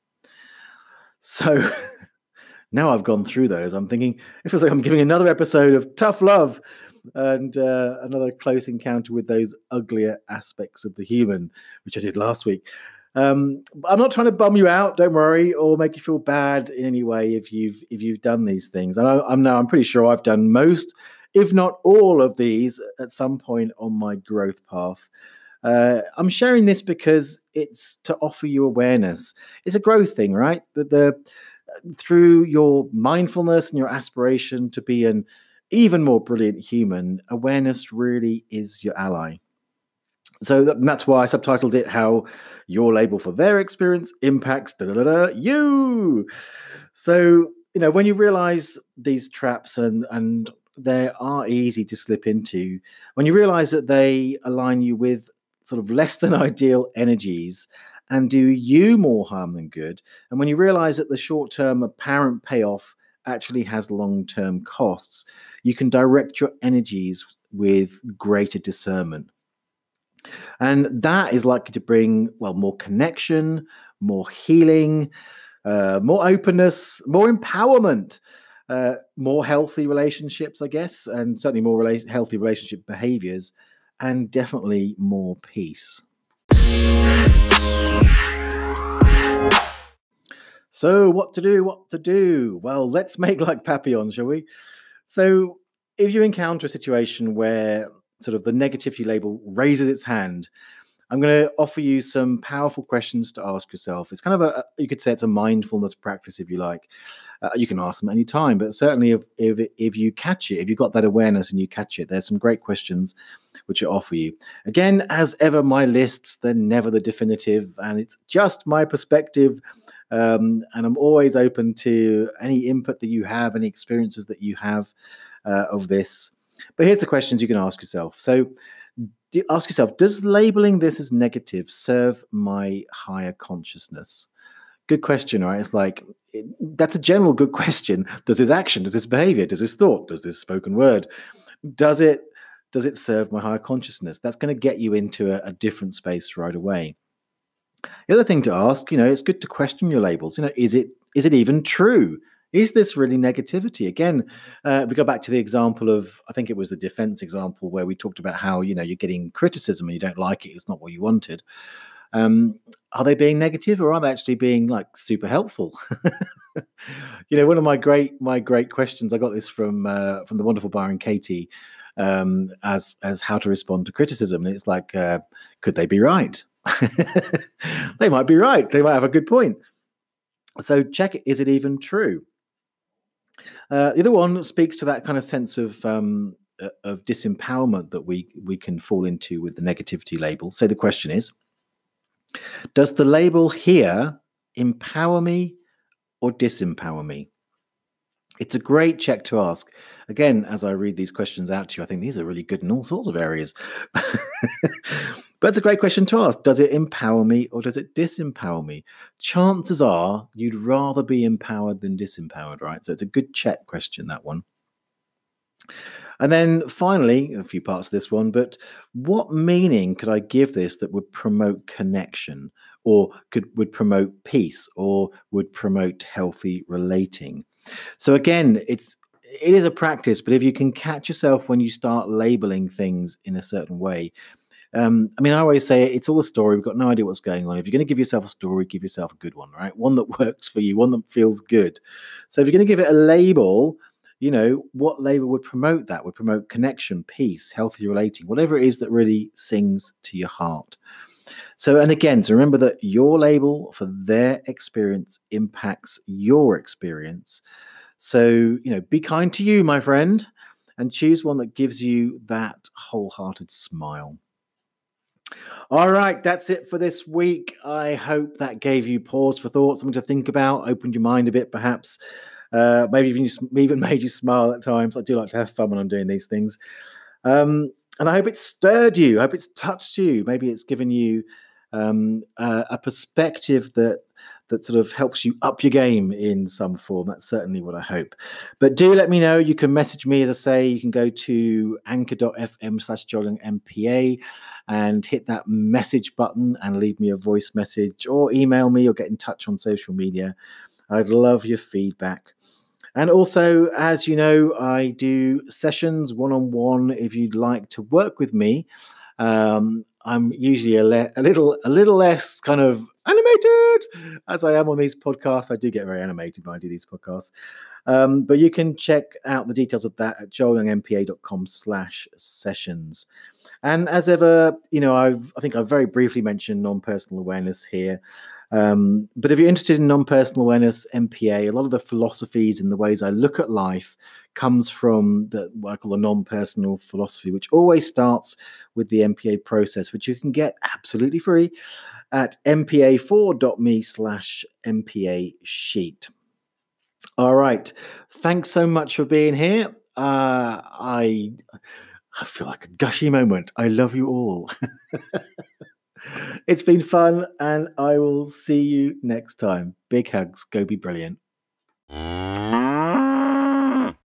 So, 1.19 1.71
now 2.71 2.91
I've 2.91 3.03
gone 3.03 3.25
through 3.25 3.47
those, 3.47 3.73
I'm 3.73 3.87
thinking 3.87 4.19
it 4.45 4.49
feels 4.49 4.63
like 4.63 4.71
I'm 4.71 4.81
giving 4.81 5.01
another 5.01 5.27
episode 5.27 5.73
of 5.73 5.95
Tough 5.95 6.21
Love 6.21 6.61
and 7.15 7.57
uh, 7.57 7.97
another 8.01 8.31
close 8.31 8.67
encounter 8.67 9.13
with 9.13 9.27
those 9.27 9.55
uglier 9.71 10.17
aspects 10.29 10.85
of 10.85 10.95
the 10.95 11.03
human, 11.03 11.51
which 11.85 11.97
I 11.97 12.01
did 12.01 12.17
last 12.17 12.45
week. 12.45 12.67
Um, 13.15 13.63
I'm 13.85 13.99
not 13.99 14.11
trying 14.11 14.25
to 14.25 14.31
bum 14.31 14.55
you 14.55 14.67
out, 14.67 14.97
don't 14.97 15.13
worry, 15.13 15.53
or 15.53 15.77
make 15.77 15.95
you 15.95 16.01
feel 16.01 16.19
bad 16.19 16.69
in 16.69 16.85
any 16.85 17.03
way 17.03 17.33
if 17.33 17.51
you've 17.51 17.83
if 17.89 18.01
you've 18.01 18.21
done 18.21 18.45
these 18.45 18.69
things. 18.69 18.97
And 18.97 19.07
I, 19.07 19.21
am 19.31 19.41
now 19.41 19.57
I'm 19.57 19.67
pretty 19.67 19.83
sure 19.83 20.05
I've 20.05 20.23
done 20.23 20.51
most, 20.51 20.93
if 21.33 21.53
not 21.53 21.79
all, 21.83 22.21
of 22.21 22.37
these 22.37 22.79
at 22.99 23.11
some 23.11 23.37
point 23.39 23.71
on 23.77 23.97
my 23.97 24.15
growth 24.15 24.63
path. 24.69 25.09
Uh, 25.63 26.01
I'm 26.17 26.29
sharing 26.29 26.65
this 26.65 26.81
because 26.81 27.41
it's 27.53 27.97
to 28.03 28.15
offer 28.17 28.47
you 28.47 28.63
awareness. 28.63 29.33
It's 29.65 29.75
a 29.75 29.79
growth 29.79 30.13
thing, 30.13 30.33
right? 30.33 30.61
The, 30.75 30.85
the 30.85 31.31
through 31.97 32.45
your 32.45 32.87
mindfulness 32.91 33.69
and 33.69 33.77
your 33.77 33.89
aspiration 33.89 34.69
to 34.71 34.81
be 34.81 35.05
an 35.05 35.25
even 35.71 36.03
more 36.03 36.19
brilliant 36.19 36.59
human, 36.59 37.21
awareness 37.29 37.91
really 37.91 38.45
is 38.49 38.83
your 38.83 38.97
ally. 38.97 39.37
So 40.41 40.63
that's 40.63 41.05
why 41.05 41.23
I 41.23 41.25
subtitled 41.25 41.73
it 41.73 41.87
How 41.87 42.25
Your 42.67 42.93
Label 42.93 43.19
for 43.19 43.33
Their 43.33 43.59
Experience 43.59 44.13
Impacts 44.21 44.75
You. 44.79 46.27
So, 46.93 47.51
you 47.73 47.81
know, 47.81 47.91
when 47.91 48.05
you 48.05 48.13
realize 48.13 48.79
these 48.97 49.27
traps 49.27 49.77
and, 49.77 50.05
and 50.11 50.49
they 50.77 51.09
are 51.19 51.45
easy 51.47 51.83
to 51.85 51.95
slip 51.97 52.25
into, 52.25 52.79
when 53.15 53.25
you 53.25 53.33
realize 53.33 53.71
that 53.71 53.87
they 53.87 54.37
align 54.45 54.81
you 54.81 54.95
with 54.95 55.29
sort 55.65 55.79
of 55.79 55.91
less 55.91 56.17
than 56.17 56.33
ideal 56.49 56.89
energies 56.95 57.67
and 58.09 58.29
do 58.29 58.47
you 58.47 58.97
more 58.97 59.25
harm 59.25 59.53
than 59.53 59.69
good. 59.69 60.01
And 60.29 60.39
when 60.39 60.47
you 60.47 60.55
realize 60.55 60.97
that 60.97 61.09
the 61.09 61.17
short 61.17 61.51
term 61.51 61.83
apparent 61.83 62.43
payoff 62.43 62.95
actually 63.25 63.63
has 63.63 63.91
long 63.91 64.25
term 64.25 64.63
costs, 64.63 65.25
you 65.63 65.73
can 65.73 65.89
direct 65.89 66.39
your 66.39 66.51
energies 66.61 67.25
with 67.51 67.99
greater 68.17 68.59
discernment. 68.59 69.29
And 70.59 70.85
that 71.01 71.33
is 71.33 71.45
likely 71.45 71.71
to 71.73 71.79
bring, 71.79 72.29
well, 72.39 72.53
more 72.53 72.75
connection, 72.77 73.65
more 74.01 74.29
healing, 74.29 75.11
uh, 75.65 75.99
more 76.03 76.27
openness, 76.27 77.01
more 77.07 77.31
empowerment, 77.31 78.19
uh, 78.67 78.95
more 79.17 79.45
healthy 79.45 79.87
relationships, 79.87 80.61
I 80.61 80.67
guess, 80.67 81.07
and 81.07 81.39
certainly 81.39 81.61
more 81.61 81.83
rela- 81.83 82.07
healthy 82.09 82.37
relationship 82.37 82.85
behaviors, 82.85 83.53
and 83.99 84.29
definitely 84.29 84.95
more 84.97 85.35
peace. 85.37 86.01
So, 90.79 91.09
what 91.09 91.33
to 91.33 91.41
do? 91.41 91.63
What 91.65 91.89
to 91.89 91.99
do? 91.99 92.57
Well, 92.63 92.89
let's 92.89 93.19
make 93.19 93.41
like 93.41 93.65
Papillon, 93.65 94.11
shall 94.11 94.23
we? 94.23 94.45
So, 95.09 95.59
if 95.97 96.13
you 96.13 96.21
encounter 96.21 96.67
a 96.67 96.69
situation 96.69 97.35
where 97.35 97.89
sort 98.21 98.35
of 98.35 98.45
the 98.45 98.53
negativity 98.53 99.05
label 99.05 99.41
raises 99.45 99.89
its 99.89 100.05
hand, 100.05 100.47
I'm 101.09 101.19
going 101.19 101.43
to 101.43 101.51
offer 101.57 101.81
you 101.81 101.99
some 101.99 102.39
powerful 102.39 102.83
questions 102.83 103.31
to 103.33 103.45
ask 103.45 103.73
yourself. 103.73 104.13
It's 104.13 104.21
kind 104.21 104.35
of 104.35 104.41
a, 104.41 104.63
you 104.77 104.87
could 104.87 105.01
say 105.01 105.11
it's 105.11 105.23
a 105.23 105.27
mindfulness 105.27 105.95
practice 105.95 106.39
if 106.39 106.49
you 106.49 106.57
like. 106.59 106.87
Uh, 107.41 107.49
you 107.55 107.67
can 107.67 107.79
ask 107.79 107.99
them 107.99 108.09
any 108.09 108.23
time, 108.23 108.57
but 108.57 108.73
certainly 108.73 109.11
if, 109.11 109.25
if 109.37 109.67
if 109.77 109.97
you 109.97 110.11
catch 110.13 110.51
it, 110.51 110.59
if 110.59 110.69
you've 110.69 110.77
got 110.77 110.93
that 110.93 111.05
awareness 111.05 111.51
and 111.51 111.59
you 111.59 111.67
catch 111.67 111.99
it, 111.99 112.07
there's 112.07 112.27
some 112.27 112.37
great 112.37 112.61
questions 112.61 113.15
which 113.69 113.83
I 113.83 113.85
offer 113.85 114.15
you. 114.15 114.33
Again, 114.65 115.05
as 115.09 115.35
ever, 115.39 115.63
my 115.63 115.85
lists 115.85 116.37
they're 116.37 116.53
never 116.53 116.91
the 116.91 116.99
definitive, 116.99 117.73
and 117.77 117.99
it's 117.99 118.17
just 118.27 118.67
my 118.67 118.83
perspective. 118.83 119.61
Um, 120.11 120.63
and 120.73 120.85
I'm 120.85 120.97
always 120.97 121.35
open 121.35 121.75
to 121.75 122.29
any 122.41 122.57
input 122.57 122.99
that 122.99 123.09
you 123.09 123.23
have, 123.23 123.55
any 123.55 123.67
experiences 123.67 124.25
that 124.25 124.41
you 124.41 124.55
have 124.55 124.91
uh, 125.45 125.65
of 125.71 125.87
this. 125.87 126.31
But 126.75 126.87
here's 126.87 126.99
the 126.99 127.05
questions 127.05 127.41
you 127.41 127.47
can 127.47 127.57
ask 127.57 127.81
yourself. 127.81 128.19
So, 128.19 128.49
ask 129.49 129.69
yourself 129.69 129.97
Does 129.97 130.25
labeling 130.25 130.79
this 130.79 130.99
as 130.99 131.11
negative 131.11 131.69
serve 131.69 132.23
my 132.31 132.83
higher 132.91 133.33
consciousness? 133.33 134.27
Good 134.87 135.01
question, 135.01 135.43
right? 135.43 135.59
It's 135.59 135.73
like, 135.73 136.03
that's 136.59 136.95
a 136.95 136.99
general 136.99 137.33
good 137.33 137.51
question. 137.61 138.05
Does 138.25 138.39
this 138.39 138.49
action, 138.49 138.83
does 138.83 138.93
this 138.93 139.05
behavior, 139.05 139.45
does 139.45 139.59
this 139.59 139.75
thought, 139.75 140.07
does 140.07 140.23
this 140.23 140.39
spoken 140.39 140.75
word, 140.75 141.07
does 141.75 142.01
it 142.01 142.23
does 142.71 142.85
it 142.85 142.97
serve 142.97 143.31
my 143.31 143.41
higher 143.41 143.59
consciousness? 143.59 144.19
That's 144.19 144.35
going 144.35 144.53
to 144.53 144.59
get 144.59 144.79
you 144.79 144.93
into 144.93 145.31
a, 145.33 145.47
a 145.47 145.53
different 145.53 145.93
space 145.93 146.37
right 146.37 146.55
away. 146.55 146.95
The 148.07 148.13
other 148.13 148.23
thing 148.23 148.41
to 148.43 148.53
ask, 148.53 148.91
you 148.91 148.97
know, 148.97 149.09
it's 149.09 149.21
good 149.21 149.41
to 149.41 149.47
question 149.47 149.89
your 149.89 150.01
labels. 150.01 150.37
You 150.37 150.45
know, 150.45 150.51
is 150.55 150.75
it 150.75 150.89
is 151.15 151.25
it 151.25 151.33
even 151.33 151.63
true? 151.63 152.19
Is 152.51 152.71
this 152.71 152.97
really 152.97 153.17
negativity? 153.17 153.87
Again, 153.87 154.25
uh, 154.65 154.85
we 154.89 154.95
go 154.95 155.03
back 155.03 155.21
to 155.23 155.31
the 155.31 155.37
example 155.37 155.89
of, 155.89 156.19
I 156.27 156.33
think 156.33 156.49
it 156.49 156.57
was 156.57 156.71
the 156.71 156.77
defense 156.77 157.21
example 157.21 157.69
where 157.69 157.85
we 157.85 157.95
talked 157.95 158.17
about 158.17 158.35
how, 158.35 158.61
you 158.61 158.73
know, 158.73 158.81
you're 158.81 158.95
getting 158.95 159.29
criticism 159.31 159.87
and 159.87 159.93
you 159.93 159.99
don't 159.99 160.17
like 160.17 160.45
it. 160.45 160.49
It's 160.49 160.67
not 160.67 160.81
what 160.81 160.91
you 160.91 160.99
wanted. 160.99 161.43
Um, 162.11 162.57
are 162.93 163.03
they 163.03 163.13
being 163.13 163.37
negative 163.37 163.79
or 163.81 163.93
are 163.93 164.01
they 164.01 164.09
actually 164.09 164.33
being 164.33 164.65
like 164.65 164.97
super 164.97 165.27
helpful? 165.27 165.77
you 167.29 167.37
know, 167.37 167.45
one 167.45 167.59
of 167.59 167.63
my 167.63 167.77
great, 167.77 168.19
my 168.19 168.39
great 168.39 168.71
questions, 168.71 169.13
I 169.13 169.19
got 169.19 169.29
this 169.29 169.47
from, 169.47 169.85
uh, 169.85 170.25
from 170.25 170.37
the 170.37 170.43
wonderful 170.43 170.71
Byron 170.71 170.97
Katie 170.97 171.49
um, 171.99 172.49
as, 172.63 172.95
as 173.03 173.21
how 173.21 173.37
to 173.37 173.49
respond 173.49 173.85
to 173.85 173.91
criticism. 173.91 174.45
And 174.45 174.55
it's 174.55 174.67
like, 174.67 174.95
uh, 174.95 175.19
could 175.61 175.75
they 175.75 175.85
be 175.85 175.99
right? 175.99 176.43
they 177.99 178.09
might 178.09 178.27
be 178.27 178.35
right. 178.35 178.69
They 178.69 178.81
might 178.81 178.93
have 178.93 179.03
a 179.03 179.09
good 179.09 179.27
point. 179.27 179.57
So 180.61 180.83
check 180.83 181.15
is 181.25 181.39
it 181.39 181.47
even 181.47 181.79
true? 181.79 182.25
Uh, 183.69 183.93
the 183.93 184.01
other 184.01 184.11
one 184.11 184.43
speaks 184.43 184.77
to 184.77 184.85
that 184.85 185.03
kind 185.03 185.17
of 185.17 185.23
sense 185.23 185.57
of 185.57 185.83
um, 185.85 186.35
uh, 186.61 186.69
of 186.83 187.03
disempowerment 187.03 187.91
that 187.91 188.01
we 188.01 188.27
we 188.43 188.57
can 188.57 188.79
fall 188.79 189.05
into 189.05 189.41
with 189.41 189.55
the 189.55 189.61
negativity 189.61 190.19
label. 190.19 190.51
So 190.51 190.67
the 190.67 190.75
question 190.75 191.11
is, 191.11 191.31
does 192.73 192.93
the 192.93 193.05
label 193.05 193.49
here 193.49 194.19
empower 194.55 195.21
me 195.21 195.55
or 196.19 196.31
disempower 196.31 197.05
me? 197.05 197.29
It's 198.39 198.55
a 198.55 198.59
great 198.59 198.99
check 198.99 199.25
to 199.25 199.39
ask. 199.39 199.69
Again, 200.07 200.45
as 200.45 200.63
I 200.63 200.71
read 200.71 200.95
these 200.95 201.11
questions 201.11 201.51
out 201.51 201.69
to 201.69 201.77
you, 201.77 201.83
I 201.83 201.85
think 201.85 202.01
these 202.01 202.17
are 202.17 202.25
really 202.25 202.43
good 202.43 202.63
in 202.63 202.71
all 202.71 202.83
sorts 202.83 203.07
of 203.07 203.17
areas. 203.17 203.53
but 203.93 205.47
it's 205.49 205.57
a 205.57 205.61
great 205.61 205.81
question 205.81 206.05
to 206.07 206.21
ask. 206.21 206.41
Does 206.43 206.61
it 206.61 206.71
empower 206.71 207.25
me 207.25 207.47
or 207.51 207.61
does 207.61 207.75
it 207.75 207.93
disempower 207.95 208.65
me? 208.65 208.85
Chances 209.19 209.81
are 209.81 210.27
you'd 210.33 210.55
rather 210.55 211.03
be 211.03 211.25
empowered 211.25 211.81
than 211.81 211.97
disempowered, 211.97 212.61
right? 212.61 212.83
So 212.85 212.93
it's 212.93 213.01
a 213.01 213.07
good 213.07 213.33
check 213.33 213.65
question, 213.65 214.07
that 214.07 214.23
one. 214.23 214.43
And 216.21 216.31
then 216.31 216.67
finally, 216.67 217.33
a 217.33 217.43
few 217.43 217.61
parts 217.61 217.87
of 217.87 217.91
this 217.91 218.11
one, 218.11 218.31
but 218.31 218.57
what 218.93 219.31
meaning 219.31 219.95
could 219.95 220.09
I 220.09 220.19
give 220.19 220.53
this 220.53 220.77
that 220.77 220.91
would 220.91 221.11
promote 221.13 221.67
connection 221.67 222.51
or 222.83 223.09
could 223.31 223.45
would 223.55 223.71
promote 223.71 224.23
peace 224.23 224.67
or 224.75 225.09
would 225.31 225.51
promote 225.53 226.03
healthy 226.03 226.65
relating? 226.67 227.45
So 227.97 228.15
again, 228.15 228.61
it's 228.67 228.95
it 229.23 229.53
is 229.53 229.65
a 229.65 229.71
practice, 229.71 230.21
but 230.21 230.33
if 230.33 230.41
you 230.41 230.51
can 230.51 230.71
catch 230.71 231.07
yourself 231.07 231.49
when 231.49 231.59
you 231.59 231.69
start 231.69 232.09
labeling 232.09 232.67
things 232.67 233.17
in 233.25 233.35
a 233.35 233.41
certain 233.41 233.77
way, 233.77 234.11
um, 234.73 235.09
I 235.17 235.21
mean, 235.21 235.33
I 235.33 235.39
always 235.39 235.65
say 235.65 235.83
it's 235.83 236.09
all 236.09 236.19
a 236.19 236.23
story. 236.23 236.55
We've 236.55 236.65
got 236.65 236.77
no 236.77 236.89
idea 236.89 237.05
what's 237.05 237.19
going 237.19 237.47
on. 237.47 237.57
If 237.57 237.65
you're 237.65 237.71
going 237.71 237.85
to 237.85 237.89
give 237.89 237.97
yourself 237.99 238.25
a 238.25 238.29
story, 238.29 238.65
give 238.65 238.83
yourself 238.83 239.11
a 239.13 239.17
good 239.17 239.35
one, 239.35 239.49
right? 239.51 239.75
One 239.75 239.95
that 239.95 240.19
works 240.19 240.47
for 240.47 240.59
you, 240.59 240.77
one 240.77 240.91
that 240.91 241.09
feels 241.09 241.41
good. 241.41 241.79
So 242.29 242.41
if 242.41 242.47
you're 242.47 242.53
going 242.53 242.65
to 242.65 242.71
give 242.71 242.79
it 242.79 242.89
a 242.89 242.93
label, 242.93 243.77
you 244.19 244.31
know, 244.31 244.63
what 244.73 245.01
label 245.01 245.27
would 245.29 245.41
promote 245.41 245.87
that? 245.87 246.05
Would 246.05 246.15
promote 246.15 246.49
connection, 246.49 247.03
peace, 247.05 247.51
healthy 247.51 247.87
relating, 247.87 248.27
whatever 248.27 248.57
it 248.57 248.65
is 248.65 248.77
that 248.79 248.91
really 248.91 249.31
sings 249.33 249.93
to 250.03 250.17
your 250.17 250.27
heart. 250.27 250.77
So, 251.59 251.81
and 251.81 251.91
again, 251.91 252.21
to 252.21 252.33
remember 252.33 252.57
that 252.59 252.81
your 252.81 253.19
label 253.19 253.73
for 253.73 253.85
their 253.85 254.41
experience 254.45 255.19
impacts 255.31 255.99
your 256.05 256.55
experience. 256.55 257.41
So, 257.97 258.29
you 258.29 258.71
know, 258.71 258.79
be 258.79 259.01
kind 259.01 259.31
to 259.33 259.43
you, 259.43 259.65
my 259.65 259.81
friend, 259.81 260.25
and 260.77 260.89
choose 260.89 261.25
one 261.25 261.35
that 261.39 261.55
gives 261.55 261.83
you 261.83 262.21
that 262.27 262.55
wholehearted 262.77 263.51
smile. 263.51 264.17
All 265.69 265.91
right, 265.91 266.23
that's 266.23 266.49
it 266.49 266.69
for 266.69 266.77
this 266.77 267.05
week. 267.05 267.57
I 267.65 267.93
hope 267.93 268.37
that 268.37 268.61
gave 268.61 268.87
you 268.87 269.01
pause 269.01 269.37
for 269.37 269.49
thought, 269.49 269.79
something 269.79 269.91
to 269.91 270.01
think 270.01 270.29
about, 270.29 270.69
opened 270.69 270.93
your 270.93 271.01
mind 271.01 271.27
a 271.27 271.33
bit, 271.33 271.51
perhaps. 271.51 271.99
Uh, 272.53 272.87
maybe 272.89 273.09
even 273.09 273.29
even 273.57 273.79
made 273.81 274.01
you 274.01 274.07
smile 274.07 274.53
at 274.53 274.63
times. 274.63 274.95
I 274.95 275.01
do 275.01 275.17
like 275.17 275.29
to 275.31 275.37
have 275.37 275.51
fun 275.51 275.71
when 275.71 275.79
I'm 275.79 275.89
doing 275.89 276.07
these 276.07 276.27
things. 276.27 276.57
Um, 277.25 277.73
and 277.99 278.07
I 278.07 278.13
hope 278.13 278.27
it's 278.27 278.39
stirred 278.39 278.97
you. 278.97 279.19
I 279.19 279.23
hope 279.23 279.33
it's 279.33 279.49
touched 279.49 279.97
you. 279.97 280.23
Maybe 280.25 280.49
it's 280.49 280.63
given 280.63 280.89
you 280.89 281.21
um, 281.73 282.23
uh, 282.37 282.63
a 282.69 282.77
perspective 282.77 283.73
that 283.73 284.01
that 284.49 284.65
sort 284.65 284.79
of 284.79 284.91
helps 284.91 285.23
you 285.23 285.35
up 285.43 285.63
your 285.63 285.69
game 285.69 286.11
in 286.11 286.47
some 286.47 286.75
form. 286.75 287.07
That's 287.07 287.25
certainly 287.25 287.61
what 287.61 287.75
I 287.75 287.81
hope. 287.81 288.15
But 288.57 288.75
do 288.75 288.93
let 288.93 289.09
me 289.09 289.19
know. 289.19 289.37
You 289.37 289.55
can 289.55 289.71
message 289.71 290.05
me, 290.05 290.23
as 290.23 290.29
I 290.29 290.33
say, 290.33 290.67
you 290.67 290.81
can 290.81 290.91
go 290.91 291.09
to 291.09 291.79
anchor.fm 291.85 292.81
slash 292.81 293.05
MPA 293.05 294.19
and 294.67 295.05
hit 295.05 295.27
that 295.27 295.47
message 295.47 296.15
button 296.15 296.57
and 296.61 296.79
leave 296.79 296.99
me 296.99 297.11
a 297.11 297.17
voice 297.17 297.51
message 297.53 298.07
or 298.07 298.31
email 298.33 298.69
me 298.69 298.89
or 298.89 298.93
get 298.93 299.07
in 299.07 299.17
touch 299.17 299.47
on 299.47 299.57
social 299.57 299.93
media. 299.93 300.35
I'd 300.89 301.09
love 301.09 301.45
your 301.45 301.59
feedback. 301.59 302.33
And 302.95 303.09
also, 303.11 303.67
as 303.77 304.07
you 304.07 304.15
know, 304.15 304.53
I 304.59 304.89
do 304.89 305.47
sessions 305.47 306.13
one 306.13 306.31
on 306.31 306.49
one 306.49 306.89
if 306.89 307.13
you'd 307.13 307.35
like 307.35 307.69
to 307.69 307.83
work 307.83 308.19
with 308.19 308.33
me. 308.33 308.65
Um, 309.19 309.85
I'm 310.05 310.31
usually 310.31 310.77
a, 310.77 310.83
le- 310.83 311.11
a 311.15 311.21
little 311.21 311.57
a 311.65 311.69
little 311.69 311.95
less 311.95 312.39
kind 312.39 312.61
of 312.61 312.85
animated 313.05 314.19
as 314.27 314.43
I 314.43 314.53
am 314.53 314.69
on 314.69 314.77
these 314.77 314.95
podcasts. 314.95 315.51
I 315.51 315.55
do 315.55 315.69
get 315.69 315.85
very 315.85 316.01
animated 316.01 316.45
when 316.45 316.55
I 316.55 316.59
do 316.59 316.69
these 316.69 316.85
podcasts. 316.85 317.31
Um, 317.85 318.23
but 318.23 318.39
you 318.39 318.49
can 318.49 318.75
check 318.75 319.03
out 319.25 319.47
the 319.47 319.53
details 319.53 319.85
of 319.85 319.95
that 319.97 320.17
at 320.21 320.29
joelyoungmpa.com 320.29 321.47
slash 321.47 322.07
sessions. 322.15 323.07
And 323.63 323.89
as 323.89 324.07
ever, 324.07 324.55
you 324.71 324.79
know, 324.79 324.95
I've 324.95 325.33
I 325.37 325.41
think 325.41 325.55
I've 325.55 325.69
very 325.69 325.85
briefly 325.85 326.21
mentioned 326.21 326.61
non-personal 326.61 327.19
awareness 327.19 327.65
here. 327.65 328.01
Um, 328.51 329.07
but 329.15 329.31
if 329.31 329.37
you're 329.37 329.47
interested 329.47 329.77
in 329.79 329.87
non-personal 329.87 330.41
awareness, 330.41 330.87
NPA, 330.93 331.49
a 331.49 331.51
lot 331.51 331.65
of 331.65 331.71
the 331.71 331.79
philosophies 331.79 332.59
and 332.59 332.71
the 332.71 332.77
ways 332.77 333.03
I 333.03 333.11
look 333.11 333.39
at 333.39 333.51
life 333.51 333.95
comes 334.33 334.69
from 334.69 335.27
the 335.29 335.51
what 335.53 335.73
I 335.73 335.75
call 335.77 335.91
the 335.91 335.97
non-personal 335.97 336.77
philosophy, 336.77 337.31
which 337.31 337.47
always 337.51 337.87
starts 337.87 338.35
with 338.75 338.89
the 338.89 339.01
NPA 339.01 339.43
process, 339.45 339.93
which 339.93 340.07
you 340.07 340.15
can 340.15 340.31
get 340.31 340.55
absolutely 340.73 341.19
free 341.19 341.51
at 342.11 342.37
mpa4.me 342.45 343.81
slash 343.81 344.45
mpa 344.65 345.33
sheet. 345.43 346.09
All 347.17 347.35
right. 347.35 347.71
Thanks 348.09 348.49
so 348.49 348.65
much 348.65 348.95
for 348.95 349.05
being 349.05 349.35
here. 349.35 349.75
Uh, 349.95 350.61
I 350.63 351.33
I 352.19 352.25
feel 352.25 352.47
like 352.47 352.65
a 352.65 352.69
gushy 352.69 353.09
moment. 353.09 353.51
I 353.57 353.67
love 353.67 353.95
you 353.95 354.07
all. 354.07 354.49
it's 356.47 356.63
been 356.63 356.81
fun, 356.81 357.27
and 357.39 357.69
I 357.77 357.97
will 357.99 358.29
see 358.29 358.61
you 358.61 358.95
next 359.01 359.35
time. 359.35 359.75
Big 359.89 360.09
hugs. 360.11 360.43
Go 360.43 360.65
be 360.65 360.75
brilliant. 360.75 361.19